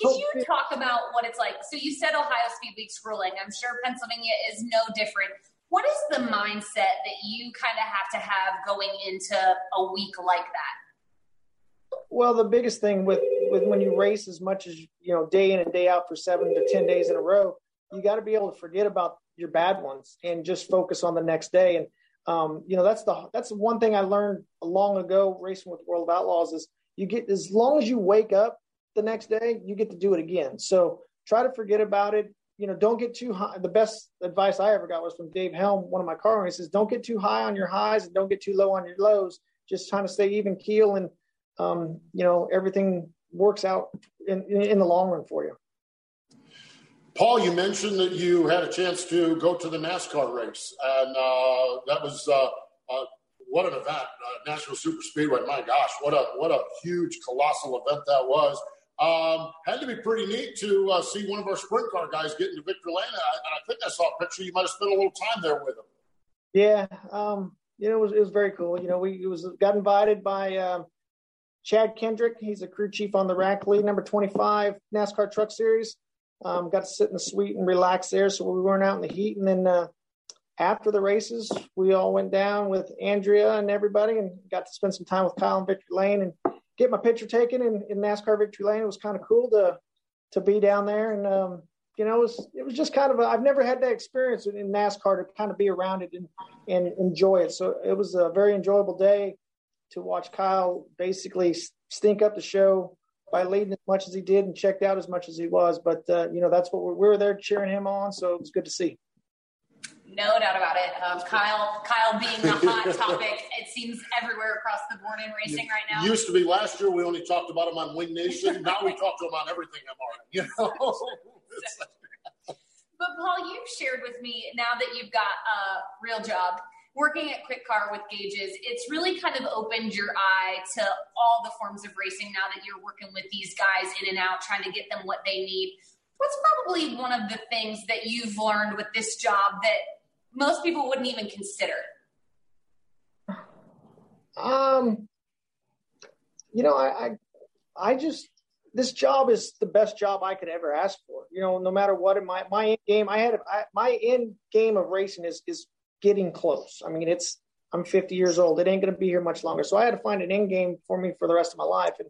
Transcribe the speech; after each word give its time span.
Could 0.00 0.16
you 0.16 0.44
talk 0.46 0.68
about 0.72 1.12
what 1.12 1.26
it's 1.26 1.38
like? 1.38 1.56
So 1.70 1.76
you 1.76 1.92
said 1.94 2.14
Ohio 2.14 2.48
Speed 2.56 2.74
Week's 2.76 3.00
ruling. 3.04 3.32
I'm 3.42 3.52
sure 3.52 3.78
Pennsylvania 3.84 4.32
is 4.50 4.62
no 4.62 4.80
different. 4.94 5.30
What 5.68 5.84
is 5.84 6.18
the 6.18 6.24
mindset 6.26 6.74
that 6.74 7.18
you 7.24 7.52
kind 7.52 7.76
of 7.78 7.84
have 7.84 8.08
to 8.12 8.18
have 8.18 8.54
going 8.66 8.90
into 9.06 9.36
a 9.76 9.92
week 9.92 10.14
like 10.18 10.44
that? 10.44 11.98
Well, 12.10 12.34
the 12.34 12.44
biggest 12.44 12.80
thing 12.80 13.04
with, 13.04 13.20
with 13.50 13.64
when 13.64 13.80
you 13.80 13.96
race 13.96 14.28
as 14.28 14.40
much 14.40 14.66
as 14.66 14.78
you 14.78 15.14
know, 15.14 15.26
day 15.26 15.52
in 15.52 15.60
and 15.60 15.72
day 15.72 15.88
out 15.88 16.04
for 16.08 16.16
seven 16.16 16.54
to 16.54 16.66
ten 16.70 16.86
days 16.86 17.10
in 17.10 17.16
a 17.16 17.20
row, 17.20 17.56
you 17.92 18.02
got 18.02 18.16
to 18.16 18.22
be 18.22 18.34
able 18.34 18.50
to 18.50 18.58
forget 18.58 18.86
about 18.86 19.16
your 19.36 19.48
bad 19.48 19.82
ones 19.82 20.16
and 20.24 20.44
just 20.44 20.70
focus 20.70 21.02
on 21.02 21.14
the 21.14 21.22
next 21.22 21.52
day. 21.52 21.76
And 21.76 21.86
um, 22.26 22.62
you 22.66 22.76
know, 22.76 22.84
that's 22.84 23.02
the 23.04 23.28
that's 23.32 23.50
one 23.50 23.80
thing 23.80 23.96
I 23.96 24.00
learned 24.00 24.44
long 24.62 24.98
ago 24.98 25.38
racing 25.40 25.72
with 25.72 25.80
World 25.86 26.08
of 26.08 26.14
Outlaws 26.14 26.52
is 26.52 26.68
you 26.96 27.06
get 27.06 27.28
as 27.28 27.50
long 27.50 27.82
as 27.82 27.88
you 27.88 27.98
wake 27.98 28.32
up 28.32 28.58
the 28.94 29.02
next 29.02 29.28
day, 29.30 29.60
you 29.64 29.74
get 29.74 29.90
to 29.90 29.96
do 29.96 30.14
it 30.14 30.20
again. 30.20 30.58
So 30.58 31.00
try 31.26 31.42
to 31.42 31.52
forget 31.52 31.80
about 31.80 32.14
it. 32.14 32.32
You 32.58 32.66
know, 32.66 32.76
don't 32.76 32.98
get 32.98 33.14
too 33.14 33.32
high. 33.32 33.58
The 33.58 33.68
best 33.68 34.10
advice 34.22 34.60
I 34.60 34.74
ever 34.74 34.86
got 34.86 35.02
was 35.02 35.14
from 35.14 35.30
Dave 35.30 35.52
Helm, 35.52 35.90
one 35.90 36.00
of 36.00 36.06
my 36.06 36.14
car 36.14 36.40
owners. 36.40 36.58
Says, 36.58 36.68
don't 36.68 36.88
get 36.88 37.02
too 37.02 37.18
high 37.18 37.44
on 37.44 37.56
your 37.56 37.66
highs 37.66 38.04
and 38.04 38.14
don't 38.14 38.28
get 38.28 38.40
too 38.40 38.54
low 38.54 38.72
on 38.72 38.86
your 38.86 38.96
lows. 38.98 39.40
Just 39.68 39.88
trying 39.88 40.04
to 40.04 40.12
stay 40.12 40.28
even 40.28 40.56
keel, 40.56 40.96
and 40.96 41.08
um, 41.58 42.00
you 42.12 42.24
know 42.24 42.48
everything 42.52 43.08
works 43.32 43.64
out 43.64 43.88
in, 44.28 44.42
in 44.44 44.78
the 44.78 44.84
long 44.84 45.08
run 45.08 45.24
for 45.24 45.44
you. 45.44 45.56
Paul, 47.14 47.40
you 47.40 47.52
mentioned 47.52 47.98
that 47.98 48.12
you 48.12 48.46
had 48.46 48.64
a 48.64 48.72
chance 48.72 49.04
to 49.06 49.36
go 49.36 49.54
to 49.54 49.68
the 49.68 49.76
NASCAR 49.76 50.34
race, 50.34 50.74
and 50.82 51.16
uh, 51.16 51.80
that 51.86 52.02
was 52.02 52.26
uh, 52.26 52.46
uh, 52.92 53.04
what 53.48 53.66
an 53.66 53.72
event! 53.72 53.88
Uh, 53.88 54.50
Nashville 54.50 54.76
Super 54.76 55.02
Speedway. 55.02 55.40
My 55.46 55.60
gosh, 55.60 55.90
what 56.00 56.14
a 56.14 56.24
what 56.38 56.50
a 56.50 56.60
huge, 56.82 57.18
colossal 57.28 57.82
event 57.86 58.02
that 58.06 58.24
was. 58.26 58.58
Um, 58.98 59.50
had 59.66 59.80
to 59.80 59.86
be 59.86 59.96
pretty 59.96 60.26
neat 60.26 60.56
to 60.60 60.90
uh, 60.90 61.02
see 61.02 61.28
one 61.28 61.40
of 61.40 61.46
our 61.48 61.56
sprint 61.56 61.90
car 61.90 62.08
guys 62.10 62.34
get 62.34 62.50
into 62.50 62.62
Victory 62.62 62.92
Lane. 62.92 63.04
And 63.08 63.16
I, 63.16 63.58
think 63.66 63.80
I 63.84 63.88
saw 63.88 64.04
a 64.04 64.18
picture. 64.22 64.44
You 64.44 64.52
might 64.52 64.60
have 64.60 64.70
spent 64.70 64.92
a 64.92 64.94
little 64.94 65.10
time 65.10 65.42
there 65.42 65.62
with 65.64 65.76
him. 65.76 65.84
Yeah, 66.52 66.86
um, 67.10 67.56
you 67.78 67.88
know, 67.88 67.96
it 67.96 68.00
was, 68.00 68.12
it 68.12 68.20
was 68.20 68.30
very 68.30 68.52
cool. 68.52 68.80
You 68.80 68.88
know, 68.88 68.98
we 68.98 69.26
was 69.26 69.46
got 69.60 69.76
invited 69.76 70.22
by 70.22 70.56
um, 70.56 70.86
Chad 71.64 71.96
Kendrick. 71.96 72.34
He's 72.40 72.62
a 72.62 72.68
crew 72.68 72.90
chief 72.90 73.14
on 73.14 73.26
the 73.26 73.34
Rackley 73.34 73.82
number 73.82 74.02
25 74.02 74.76
NASCAR 74.94 75.32
Truck 75.32 75.50
Series. 75.50 75.96
Um, 76.44 76.70
got 76.70 76.80
to 76.80 76.86
sit 76.86 77.08
in 77.08 77.14
the 77.14 77.20
suite 77.20 77.56
and 77.56 77.66
relax 77.66 78.08
there, 78.08 78.30
so 78.30 78.50
we 78.50 78.60
weren't 78.60 78.84
out 78.84 78.96
in 78.96 79.08
the 79.08 79.14
heat. 79.14 79.36
And 79.36 79.46
then 79.46 79.66
uh, 79.66 79.86
after 80.58 80.90
the 80.90 81.00
races, 81.00 81.50
we 81.76 81.92
all 81.92 82.12
went 82.12 82.30
down 82.30 82.68
with 82.68 82.90
Andrea 83.00 83.54
and 83.54 83.70
everybody, 83.70 84.18
and 84.18 84.38
got 84.50 84.66
to 84.66 84.72
spend 84.72 84.94
some 84.94 85.06
time 85.06 85.24
with 85.24 85.36
Kyle 85.38 85.58
and 85.58 85.66
Victory 85.66 85.96
Lane. 85.96 86.22
And 86.22 86.32
get 86.78 86.90
my 86.90 86.98
picture 86.98 87.26
taken 87.26 87.62
in, 87.62 87.82
in 87.88 87.98
NASCAR 87.98 88.38
Victory 88.38 88.66
Lane. 88.66 88.82
It 88.82 88.86
was 88.86 88.96
kind 88.96 89.16
of 89.16 89.22
cool 89.22 89.50
to 89.50 89.78
to 90.32 90.40
be 90.40 90.60
down 90.60 90.86
there, 90.86 91.12
and 91.12 91.26
um, 91.26 91.62
you 91.98 92.04
know, 92.04 92.16
it 92.16 92.20
was 92.20 92.48
it 92.54 92.64
was 92.64 92.74
just 92.74 92.94
kind 92.94 93.12
of 93.12 93.20
I've 93.20 93.42
never 93.42 93.64
had 93.64 93.82
that 93.82 93.92
experience 93.92 94.46
in, 94.46 94.56
in 94.56 94.72
NASCAR 94.72 95.18
to 95.18 95.24
kind 95.36 95.50
of 95.50 95.58
be 95.58 95.68
around 95.68 96.02
it 96.02 96.10
and 96.12 96.28
and 96.68 96.92
enjoy 96.98 97.38
it. 97.38 97.52
So 97.52 97.76
it 97.84 97.96
was 97.96 98.14
a 98.14 98.30
very 98.30 98.54
enjoyable 98.54 98.96
day 98.96 99.36
to 99.90 100.00
watch 100.00 100.32
Kyle 100.32 100.86
basically 100.96 101.54
stink 101.90 102.22
up 102.22 102.34
the 102.34 102.40
show 102.40 102.96
by 103.32 103.42
leading 103.44 103.72
as 103.72 103.78
much 103.88 104.06
as 104.06 104.14
he 104.14 104.20
did 104.20 104.44
and 104.44 104.54
checked 104.54 104.82
out 104.82 104.98
as 104.98 105.08
much 105.08 105.28
as 105.28 105.38
he 105.38 105.48
was. 105.48 105.80
But 105.82 106.08
uh, 106.08 106.28
you 106.30 106.40
know, 106.40 106.50
that's 106.50 106.70
what 106.72 106.84
we're, 106.84 106.92
we 106.92 107.08
were 107.08 107.16
there 107.16 107.34
cheering 107.34 107.72
him 107.72 107.86
on, 107.86 108.12
so 108.12 108.34
it 108.34 108.40
was 108.40 108.50
good 108.50 108.66
to 108.66 108.70
see. 108.70 108.98
No 110.06 110.38
doubt 110.38 110.56
about 110.56 110.76
it. 110.76 110.92
Um, 111.02 111.22
Kyle, 111.26 111.82
Kyle 111.86 112.20
being 112.20 112.42
the 112.42 112.52
hot 112.52 112.94
topic, 112.94 113.44
it 113.58 113.68
seems 113.74 113.98
everywhere 114.22 114.56
across 114.56 114.80
the 114.90 114.98
board 114.98 115.18
in 115.24 115.32
racing 115.32 115.66
right 115.68 115.88
now. 115.90 116.04
Used 116.04 116.26
to 116.26 116.34
be 116.34 116.44
last 116.44 116.78
year 116.80 116.90
we 116.90 117.02
only 117.02 117.24
talked 117.24 117.50
about 117.50 117.68
him 117.68 117.78
on 117.78 117.96
Winged 117.96 118.12
Nation. 118.12 118.62
now 118.62 118.76
we 118.84 118.90
talk 118.90 119.18
to 119.18 119.24
him 119.24 119.32
on 119.32 119.48
everything 119.48 119.80
MRN. 119.88 120.20
You 120.30 120.42
know. 120.42 120.68
but 122.46 123.08
Paul, 123.16 123.48
you've 123.48 123.68
shared 123.80 124.00
with 124.02 124.20
me 124.20 124.52
now 124.54 124.74
that 124.78 124.88
you've 124.94 125.10
got 125.12 125.22
a 125.22 125.80
real 126.02 126.20
job 126.20 126.60
working 126.94 127.30
at 127.32 127.44
Quick 127.46 127.66
Car 127.66 127.88
with 127.90 128.02
gauges. 128.10 128.56
It's 128.62 128.90
really 128.90 129.18
kind 129.18 129.36
of 129.36 129.46
opened 129.46 129.94
your 129.94 130.10
eye 130.16 130.58
to 130.76 130.82
all 130.82 131.40
the 131.44 131.50
forms 131.58 131.84
of 131.84 131.92
racing 131.96 132.32
now 132.32 132.52
that 132.54 132.64
you're 132.64 132.82
working 132.82 133.08
with 133.14 133.24
these 133.30 133.54
guys 133.54 133.92
in 134.02 134.08
and 134.08 134.18
out, 134.18 134.40
trying 134.40 134.62
to 134.62 134.70
get 134.70 134.84
them 134.90 135.00
what 135.04 135.18
they 135.24 135.38
need. 135.38 135.76
What's 136.18 136.36
probably 136.64 136.96
one 136.96 137.12
of 137.12 137.30
the 137.30 137.40
things 137.50 137.84
that 137.86 138.04
you've 138.04 138.36
learned 138.38 138.76
with 138.76 138.86
this 138.94 139.16
job 139.16 139.62
that 139.62 139.78
most 140.34 140.62
people 140.62 140.88
wouldn't 140.88 141.06
even 141.06 141.28
consider? 141.28 141.72
Um, 144.36 145.08
you 146.52 146.62
know, 146.62 146.76
I, 146.76 147.06
I, 147.06 147.10
I 147.76 147.94
just 147.96 148.28
this 148.74 148.92
job 148.92 149.28
is 149.28 149.52
the 149.60 149.66
best 149.66 149.98
job 149.98 150.22
I 150.22 150.34
could 150.34 150.48
ever 150.48 150.72
ask 150.72 150.98
for. 151.06 151.24
You 151.30 151.42
know, 151.42 151.58
no 151.58 151.70
matter 151.70 151.94
what, 151.94 152.16
in 152.16 152.24
my 152.24 152.44
my 152.50 152.68
end 152.68 152.78
game, 152.86 153.08
I 153.08 153.18
had 153.18 153.38
I, 153.46 153.64
my 153.74 153.98
end 154.02 154.34
game 154.50 154.76
of 154.76 154.88
racing 154.88 155.24
is 155.24 155.42
is 155.46 155.66
getting 156.02 156.32
close. 156.32 156.82
I 156.86 156.90
mean, 156.90 157.08
it's 157.08 157.38
I'm 157.72 157.84
50 157.84 158.14
years 158.14 158.38
old. 158.38 158.60
It 158.60 158.68
ain't 158.68 158.82
going 158.82 158.92
to 158.92 158.98
be 158.98 159.08
here 159.08 159.22
much 159.22 159.44
longer. 159.44 159.64
So 159.64 159.76
I 159.76 159.84
had 159.84 159.92
to 159.92 159.98
find 159.98 160.20
an 160.20 160.30
end 160.30 160.50
game 160.50 160.76
for 160.86 161.00
me 161.00 161.12
for 161.18 161.26
the 161.26 161.34
rest 161.34 161.52
of 161.52 161.58
my 161.58 161.64
life, 161.64 161.94
and 161.98 162.08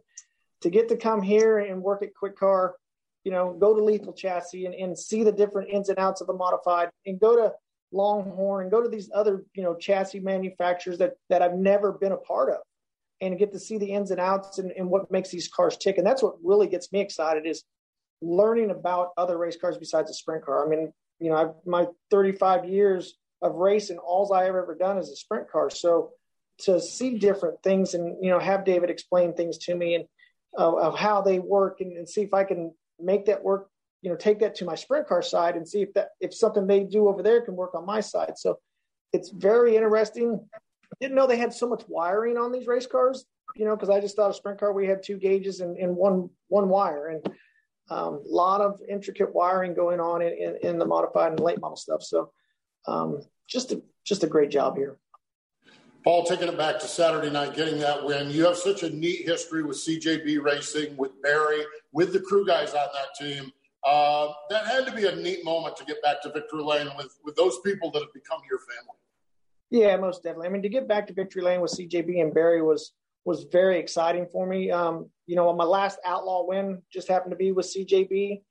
to 0.61 0.69
get 0.69 0.89
to 0.89 0.97
come 0.97 1.21
here 1.21 1.59
and 1.59 1.81
work 1.81 2.03
at 2.03 2.13
Quick 2.13 2.37
Car, 2.37 2.75
you 3.23 3.31
know, 3.31 3.53
go 3.53 3.73
to 3.73 3.83
Lethal 3.83 4.13
Chassis 4.13 4.65
and, 4.65 4.75
and 4.75 4.97
see 4.97 5.23
the 5.23 5.31
different 5.31 5.69
ins 5.69 5.89
and 5.89 5.99
outs 5.99 6.21
of 6.21 6.27
the 6.27 6.33
modified, 6.33 6.89
and 7.05 7.19
go 7.19 7.35
to 7.35 7.53
Longhorn 7.93 8.63
and 8.63 8.71
go 8.71 8.81
to 8.81 8.89
these 8.89 9.09
other, 9.13 9.45
you 9.53 9.63
know, 9.63 9.75
chassis 9.75 10.19
manufacturers 10.19 10.97
that 10.97 11.13
that 11.29 11.41
I've 11.41 11.53
never 11.53 11.91
been 11.91 12.11
a 12.11 12.17
part 12.17 12.49
of 12.49 12.57
and 13.21 13.39
get 13.39 13.53
to 13.53 13.59
see 13.59 13.77
the 13.77 13.91
ins 13.91 14.11
and 14.11 14.19
outs 14.19 14.57
and, 14.57 14.71
and 14.71 14.89
what 14.89 15.09
makes 15.11 15.29
these 15.29 15.47
cars 15.47 15.77
tick. 15.77 15.97
And 15.97 16.05
that's 16.05 16.21
what 16.21 16.35
really 16.43 16.67
gets 16.67 16.91
me 16.91 16.99
excited 16.99 17.45
is 17.45 17.63
learning 18.21 18.71
about 18.71 19.11
other 19.15 19.37
race 19.37 19.55
cars 19.55 19.77
besides 19.77 20.09
a 20.09 20.13
sprint 20.13 20.43
car. 20.43 20.65
I 20.65 20.69
mean, 20.69 20.91
you 21.19 21.29
know, 21.29 21.37
I've, 21.37 21.53
my 21.65 21.87
35 22.11 22.65
years 22.65 23.15
of 23.43 23.55
race, 23.55 23.89
and 23.89 23.99
all 23.99 24.31
I 24.33 24.45
have 24.45 24.55
ever 24.55 24.75
done 24.75 24.97
is 24.97 25.09
a 25.09 25.15
sprint 25.15 25.49
car. 25.51 25.69
So 25.69 26.11
to 26.59 26.79
see 26.79 27.17
different 27.17 27.61
things 27.63 27.93
and, 27.93 28.23
you 28.23 28.29
know, 28.29 28.39
have 28.39 28.65
David 28.65 28.89
explain 28.89 29.33
things 29.33 29.57
to 29.59 29.75
me 29.75 29.95
and 29.95 30.05
uh, 30.57 30.75
of 30.75 30.97
how 30.97 31.21
they 31.21 31.39
work 31.39 31.81
and, 31.81 31.97
and 31.97 32.07
see 32.07 32.21
if 32.21 32.33
I 32.33 32.43
can 32.43 32.73
make 32.99 33.25
that 33.25 33.43
work 33.43 33.69
you 34.03 34.09
know 34.09 34.15
take 34.17 34.39
that 34.39 34.53
to 34.53 34.65
my 34.65 34.75
sprint 34.75 35.07
car 35.07 35.21
side 35.21 35.55
and 35.55 35.67
see 35.67 35.81
if 35.81 35.93
that 35.93 36.09
if 36.19 36.33
something 36.33 36.67
they 36.67 36.83
do 36.83 37.07
over 37.07 37.23
there 37.23 37.41
can 37.41 37.55
work 37.55 37.73
on 37.73 37.85
my 37.85 38.01
side. 38.01 38.33
So 38.37 38.59
it's 39.13 39.29
very 39.29 39.77
interesting. 39.77 40.45
Didn't 40.99 41.15
know 41.15 41.25
they 41.25 41.37
had 41.37 41.53
so 41.53 41.69
much 41.69 41.83
wiring 41.87 42.37
on 42.37 42.51
these 42.51 42.67
race 42.67 42.85
cars 42.85 43.25
you 43.55 43.65
know 43.65 43.75
because 43.75 43.89
i 43.89 43.99
just 43.99 44.15
thought 44.15 44.31
a 44.31 44.33
sprint 44.33 44.59
car 44.59 44.73
we 44.73 44.87
had 44.87 45.03
two 45.03 45.17
gauges 45.17 45.59
and, 45.59 45.77
and 45.77 45.95
one 45.95 46.29
one 46.47 46.69
wire 46.69 47.07
and 47.07 47.35
a 47.89 47.95
um, 47.95 48.21
lot 48.25 48.61
of 48.61 48.79
intricate 48.87 49.33
wiring 49.33 49.73
going 49.73 49.99
on 49.99 50.21
in, 50.21 50.33
in, 50.33 50.57
in, 50.69 50.79
the 50.79 50.85
modified 50.85 51.31
and 51.31 51.39
late 51.39 51.59
model 51.59 51.75
stuff. 51.75 52.01
So 52.01 52.31
um, 52.87 53.21
just 53.47 53.71
a 53.71 53.81
just 54.03 54.23
a 54.23 54.27
great 54.27 54.49
job 54.49 54.77
here 54.77 54.97
Paul, 56.03 56.25
taking 56.25 56.49
it 56.49 56.57
back 56.57 56.79
to 56.79 56.87
Saturday 56.87 57.29
night, 57.29 57.55
getting 57.55 57.79
that 57.79 58.03
win. 58.03 58.29
You 58.29 58.45
have 58.45 58.57
such 58.57 58.83
a 58.83 58.89
neat 58.89 59.25
history 59.25 59.63
with 59.63 59.77
CJB 59.77 60.43
Racing, 60.43 60.97
with 60.97 61.11
Barry, 61.21 61.61
with 61.93 62.11
the 62.11 62.19
crew 62.19 62.45
guys 62.45 62.73
on 62.73 62.87
that 62.93 63.15
team. 63.17 63.51
Uh, 63.85 64.27
that 64.49 64.65
had 64.65 64.85
to 64.85 64.91
be 64.91 65.07
a 65.07 65.15
neat 65.15 65.45
moment 65.45 65.77
to 65.77 65.85
get 65.85 66.01
back 66.01 66.21
to 66.23 66.31
Victory 66.31 66.61
Lane 66.61 66.89
with, 66.97 67.17
with 67.23 67.35
those 67.35 67.59
people 67.61 67.89
that 67.91 67.99
have 68.01 68.13
become 68.13 68.41
your 68.49 68.59
family. 68.59 68.97
Yeah, 69.69 69.95
most 69.95 70.23
definitely. 70.23 70.47
I 70.47 70.49
mean, 70.51 70.61
to 70.63 70.69
get 70.69 70.89
back 70.89 71.07
to 71.07 71.13
Victory 71.13 71.41
Lane 71.41 71.61
with 71.61 71.71
CJB 71.71 72.21
and 72.21 72.33
Barry 72.33 72.61
was 72.61 72.93
was 73.25 73.45
very 73.45 73.79
exciting 73.79 74.27
for 74.29 74.45
me. 74.45 74.69
Um, 74.69 75.09
you 75.25 75.37
know, 75.37 75.53
my 75.53 75.63
last 75.63 75.97
outlaw 76.05 76.45
win 76.45 76.81
just 76.91 77.07
happened 77.07 77.31
to 77.31 77.37
be 77.37 77.53
with 77.53 77.73
CJB. 77.73 78.41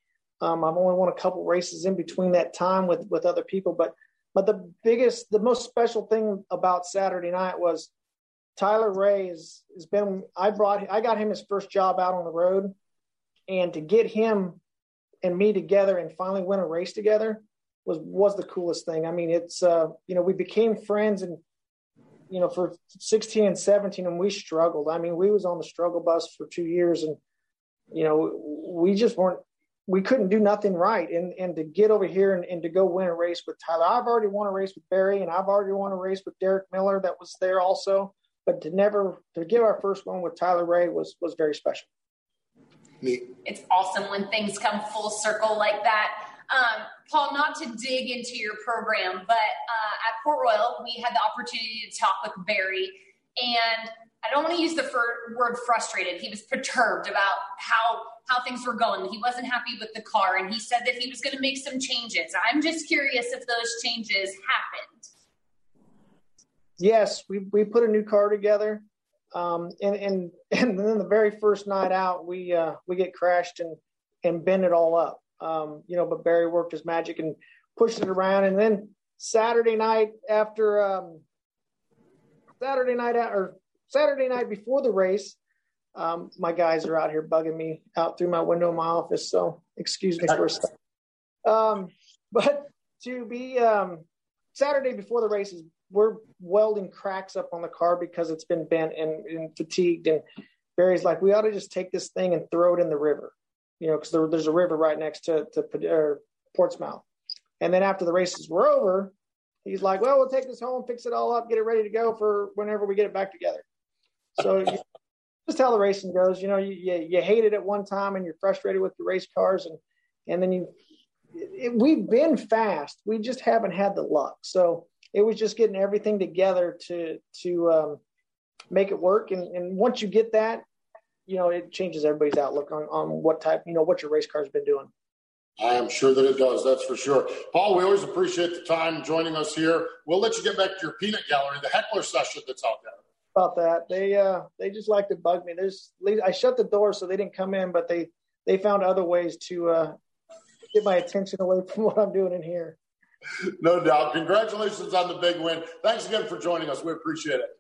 Um, 0.41 0.65
I've 0.65 0.77
only 0.77 0.95
won 0.95 1.11
a 1.11 1.21
couple 1.21 1.45
races 1.45 1.85
in 1.85 1.95
between 1.95 2.33
that 2.33 2.55
time 2.55 2.87
with 2.87 3.07
with 3.11 3.27
other 3.27 3.45
people, 3.45 3.75
but 3.75 3.95
but 4.35 4.47
the 4.47 4.73
biggest, 4.83 5.31
the 5.31 5.39
most 5.39 5.65
special 5.65 6.07
thing 6.07 6.45
about 6.51 6.87
Saturday 6.87 7.31
night 7.31 7.59
was 7.59 7.91
Tyler 8.57 8.93
Ray 8.93 9.29
has, 9.29 9.63
has 9.75 9.87
been. 9.87 10.23
I 10.37 10.51
brought, 10.51 10.91
I 10.91 11.01
got 11.01 11.19
him 11.19 11.31
his 11.31 11.45
first 11.49 11.71
job 11.71 11.99
out 12.01 12.15
on 12.15 12.25
the 12.25 12.31
road, 12.31 12.75
and 13.49 13.73
to 13.75 13.81
get 13.81 14.07
him 14.07 14.61
and 15.23 15.37
me 15.37 15.53
together 15.53 15.99
and 15.99 16.13
finally 16.13 16.43
win 16.43 16.59
a 16.59 16.67
race 16.67 16.93
together 16.93 17.43
was 17.85 17.99
was 18.01 18.37
the 18.37 18.43
coolest 18.43 18.87
thing. 18.87 19.07
I 19.07 19.13
mean, 19.13 19.31
it's 19.31 19.63
uh, 19.63 19.89
you 20.07 20.15
know 20.15 20.23
we 20.23 20.33
became 20.33 20.77
friends 20.77 21.23
and 21.23 21.39
you 22.31 22.41
know 22.41 22.49
for 22.49 22.75
16 22.99 23.45
and 23.45 23.59
17 23.59 24.07
and 24.07 24.19
we 24.19 24.31
struggled. 24.31 24.89
I 24.89 24.99
mean, 24.99 25.17
we 25.17 25.31
was 25.31 25.45
on 25.45 25.59
the 25.59 25.65
struggle 25.65 26.01
bus 26.01 26.35
for 26.37 26.47
two 26.47 26.65
years 26.65 27.03
and 27.03 27.17
you 27.93 28.05
know 28.05 28.41
we 28.67 28.95
just 28.95 29.17
weren't 29.17 29.41
we 29.87 30.01
couldn't 30.01 30.29
do 30.29 30.39
nothing 30.39 30.75
right 30.75 31.11
and 31.11 31.33
and 31.39 31.57
to 31.57 31.65
get 31.65 31.91
over 31.91 32.07
here 32.07 32.35
and, 32.35 32.45
and 32.45 32.63
to 32.63 32.69
go 32.69 32.85
win 32.85 33.09
a 33.09 33.15
race 33.15 33.43
with 33.47 33.57
Tyler. 33.65 33.87
I've 33.87 34.07
already 34.07 34.29
won 34.29 34.47
a 34.47 34.51
race 34.51 34.73
with 34.75 34.89
Barry 34.91 35.23
and 35.23 35.31
I've 35.31 35.47
already 35.47 35.73
won 35.73 35.93
a 35.93 35.97
race 35.97 36.23
with 36.25 36.39
Derek 36.39 36.65
Miller 36.73 37.01
that 37.03 37.19
was 37.19 37.37
there 37.41 37.61
also. 37.61 38.15
But 38.47 38.61
to 38.63 38.71
never 38.71 39.23
to 39.35 39.45
give 39.45 39.63
our 39.63 39.81
first 39.81 40.07
one 40.07 40.21
with 40.21 40.37
Tyler 40.39 40.65
Ray 40.65 40.89
was 40.89 41.17
was 41.21 41.35
very 41.37 41.55
special. 41.55 41.87
Neat. 43.01 43.35
It's 43.45 43.63
awesome 43.71 44.09
when 44.11 44.29
things 44.29 44.59
come 44.59 44.81
full 44.93 45.11
circle 45.11 45.59
like 45.59 45.83
that. 45.83 46.29
Um, 46.55 46.83
Paul, 47.11 47.31
not 47.33 47.57
to 47.57 47.67
dig 47.77 48.11
into 48.11 48.37
your 48.37 48.55
program, 48.65 49.23
but 49.27 49.37
uh, 49.37 50.07
at 50.07 50.23
Port 50.23 50.39
Royal, 50.45 50.85
we 50.85 51.03
had 51.03 51.15
the 51.15 51.21
opportunity 51.21 51.89
to 51.91 51.99
talk 51.99 52.15
with 52.25 52.47
Barry, 52.47 52.91
and 53.41 53.91
I 54.25 54.31
don't 54.31 54.45
want 54.45 54.57
to 54.57 54.63
use 54.63 54.75
the 54.75 54.89
word 55.37 55.57
frustrated. 55.67 56.21
He 56.21 56.29
was 56.29 56.43
perturbed 56.43 57.09
about 57.09 57.37
how 57.59 58.03
how 58.29 58.43
things 58.45 58.65
were 58.65 58.75
going. 58.75 59.11
He 59.11 59.19
wasn't 59.19 59.47
happy 59.47 59.73
with 59.81 59.93
the 59.95 60.03
car, 60.03 60.37
and 60.37 60.53
he 60.53 60.61
said 60.61 60.83
that 60.87 60.95
he 60.95 61.11
was 61.11 61.21
going 61.21 61.35
to 61.35 61.41
make 61.41 61.59
some 61.59 61.81
changes. 61.81 62.35
I'm 62.51 62.63
just 62.63 62.87
curious 62.87 63.27
if 63.33 63.41
those 63.47 63.83
changes 63.85 64.31
happened. 64.31 65.03
Yes, 66.79 67.25
we 67.29 67.41
we 67.53 67.65
put 67.65 67.83
a 67.83 67.89
new 67.89 68.05
car 68.05 68.29
together, 68.29 68.83
um, 69.35 69.71
and 69.83 69.97
and 69.97 70.31
and 70.53 70.79
then 70.79 70.99
the 70.99 71.07
very 71.09 71.33
first 71.33 71.67
night 71.67 71.93
out, 71.93 72.27
we 72.27 72.53
uh, 72.53 72.75
we 72.87 72.97
get 72.97 73.15
crashed 73.15 73.61
and 73.61 73.77
and 74.25 74.45
bend 74.45 74.65
it 74.65 74.73
all 74.73 74.97
up. 74.97 75.21
Um, 75.41 75.83
you 75.89 75.97
know, 75.97 76.07
but 76.07 76.23
Barry 76.23 76.47
worked 76.47 76.73
his 76.73 76.85
magic 76.85 77.19
and 77.19 77.35
pushed 77.77 78.01
it 78.01 78.09
around, 78.09 78.45
and 78.45 78.59
then 78.59 78.91
Saturday 79.19 79.75
night 79.75 80.11
after 80.29 80.81
um, 80.81 81.21
Saturday 82.61 82.95
night 82.95 83.17
or 83.17 83.57
Saturday 83.93 84.27
night 84.29 84.49
before 84.49 84.81
the 84.81 84.91
race, 84.91 85.37
um, 85.95 86.31
my 86.39 86.53
guys 86.53 86.87
are 86.87 86.99
out 86.99 87.11
here 87.11 87.23
bugging 87.23 87.55
me 87.55 87.83
out 87.95 88.17
through 88.17 88.31
my 88.31 88.41
window 88.41 88.71
in 88.71 88.77
my 88.77 88.87
office, 88.87 89.31
so 89.31 89.61
excuse 89.77 90.19
me 90.19 90.27
for 90.27 90.47
a 90.47 90.51
second. 90.51 90.77
Um, 91.47 91.89
but 92.33 92.69
to 93.05 93.27
be 93.27 93.59
um, 93.59 93.99
Saturday 94.55 94.95
before 94.95 95.21
the 95.21 95.29
races, 95.29 95.63
we're 95.91 96.15
welding 96.41 96.91
cracks 96.91 97.37
up 97.37 97.51
on 97.53 97.61
the 97.61 97.69
car 97.69 97.97
because 97.97 98.31
it's 98.31 98.47
been 98.47 98.67
bent 98.67 98.95
and, 98.97 99.27
and 99.27 99.55
fatigued. 99.55 100.07
And 100.07 100.23
Barry's 100.79 101.05
like, 101.05 101.21
we 101.21 101.35
ought 101.35 101.43
to 101.43 101.53
just 101.53 101.71
take 101.71 101.93
this 101.93 102.09
thing 102.09 102.33
and 102.33 102.51
throw 102.51 102.75
it 102.75 102.81
in 102.81 102.89
the 102.89 102.97
river, 102.97 103.35
you 103.79 103.89
know, 103.89 103.99
because 103.99 104.11
there, 104.11 104.27
there's 104.27 104.47
a 104.47 104.53
river 104.53 104.75
right 104.75 104.99
next 104.99 105.27
to 105.27 105.47
to 105.53 106.17
Portsmouth. 106.57 107.03
And 107.61 107.75
then 107.75 107.83
after 107.83 108.07
the 108.07 108.13
races 108.13 108.49
were 108.49 108.67
over, 108.67 109.13
he's 109.65 109.83
like, 109.83 110.01
well, 110.01 110.17
we'll 110.17 110.31
take 110.31 110.47
this 110.47 110.61
home, 110.61 110.85
fix 110.87 111.05
it 111.05 111.13
all 111.13 111.35
up, 111.35 111.51
get 111.51 111.59
it 111.59 111.63
ready 111.67 111.83
to 111.83 111.91
go 111.91 112.17
for 112.17 112.49
whenever 112.55 112.87
we 112.87 112.95
get 112.95 113.05
it 113.05 113.13
back 113.13 113.31
together. 113.31 113.63
So 114.41 114.65
just 115.47 115.59
how 115.59 115.71
the 115.71 115.79
racing 115.79 116.15
goes. 116.15 116.41
You 116.41 116.49
know, 116.49 116.57
you, 116.57 116.73
you, 116.73 117.07
you 117.11 117.23
hate 117.23 117.45
it 117.45 117.55
at 117.55 117.65
one 117.65 117.85
time 117.85 118.17
and 118.17 118.25
you're 118.25 118.37
frustrated 118.41 118.81
with 118.81 118.97
the 118.97 119.05
race 119.05 119.27
cars, 119.37 119.67
and 119.67 119.79
and 120.29 120.43
then 120.43 120.53
you 120.53 120.69
it, 121.35 121.75
we've 121.75 122.09
been 122.09 122.37
fast. 122.37 123.01
We 123.05 123.19
just 123.19 123.41
haven't 123.41 123.73
had 123.73 123.95
the 123.95 124.03
luck. 124.03 124.39
So 124.43 124.87
it 125.13 125.23
was 125.23 125.37
just 125.37 125.57
getting 125.57 125.77
everything 125.77 126.19
together 126.19 126.79
to 126.87 127.19
to 127.43 127.73
um, 127.73 127.97
make 128.71 128.91
it 128.91 128.99
work. 128.99 129.31
And, 129.31 129.45
and 129.55 129.77
once 129.77 130.01
you 130.03 130.09
get 130.09 130.33
that, 130.33 130.63
you 131.27 131.37
know, 131.37 131.51
it 131.51 131.73
changes 131.73 132.05
everybody's 132.05 132.39
outlook 132.39 132.71
on 132.73 132.85
on 132.85 133.11
what 133.23 133.41
type, 133.41 133.63
you 133.67 133.75
know, 133.75 133.83
what 133.83 134.03
your 134.03 134.11
race 134.11 134.27
car's 134.27 134.49
been 134.49 134.65
doing. 134.65 134.89
I 135.61 135.75
am 135.75 135.91
sure 135.91 136.15
that 136.15 136.25
it 136.25 136.39
does. 136.39 136.65
That's 136.65 136.85
for 136.85 136.97
sure. 136.97 137.29
Paul, 137.53 137.77
we 137.77 137.85
always 137.85 138.03
appreciate 138.03 138.55
the 138.55 138.63
time 138.63 139.05
joining 139.05 139.37
us 139.37 139.55
here. 139.55 139.87
We'll 140.07 140.19
let 140.19 140.35
you 140.39 140.43
get 140.43 140.57
back 140.57 140.71
to 140.71 140.87
your 140.87 140.93
peanut 140.93 141.25
gallery, 141.29 141.59
the 141.63 141.69
heckler 141.69 142.03
session 142.03 142.41
that's 142.47 142.65
out 142.65 142.79
there 142.83 143.02
about 143.35 143.57
that. 143.57 143.89
They 143.89 144.15
uh 144.17 144.43
they 144.59 144.71
just 144.71 144.89
like 144.89 145.09
to 145.09 145.17
bug 145.17 145.45
me. 145.45 145.55
There's 145.57 145.93
I 146.25 146.31
shut 146.31 146.57
the 146.57 146.65
door 146.65 146.93
so 146.93 147.07
they 147.07 147.17
didn't 147.17 147.37
come 147.37 147.55
in, 147.55 147.73
but 147.73 147.89
they 147.89 148.09
they 148.47 148.59
found 148.59 148.83
other 148.83 149.05
ways 149.05 149.37
to 149.49 149.71
uh 149.71 149.93
get 150.75 150.85
my 150.85 150.97
attention 150.97 151.41
away 151.41 151.61
from 151.75 151.85
what 151.85 151.99
I'm 151.99 152.13
doing 152.13 152.33
in 152.33 152.43
here. 152.43 152.79
No 153.61 153.83
doubt. 153.83 154.15
Congratulations 154.15 154.95
on 154.95 155.09
the 155.09 155.15
big 155.15 155.41
win. 155.41 155.63
Thanks 155.83 156.07
again 156.09 156.27
for 156.27 156.39
joining 156.39 156.69
us. 156.69 156.83
We 156.83 156.93
appreciate 156.93 157.39
it. 157.39 157.51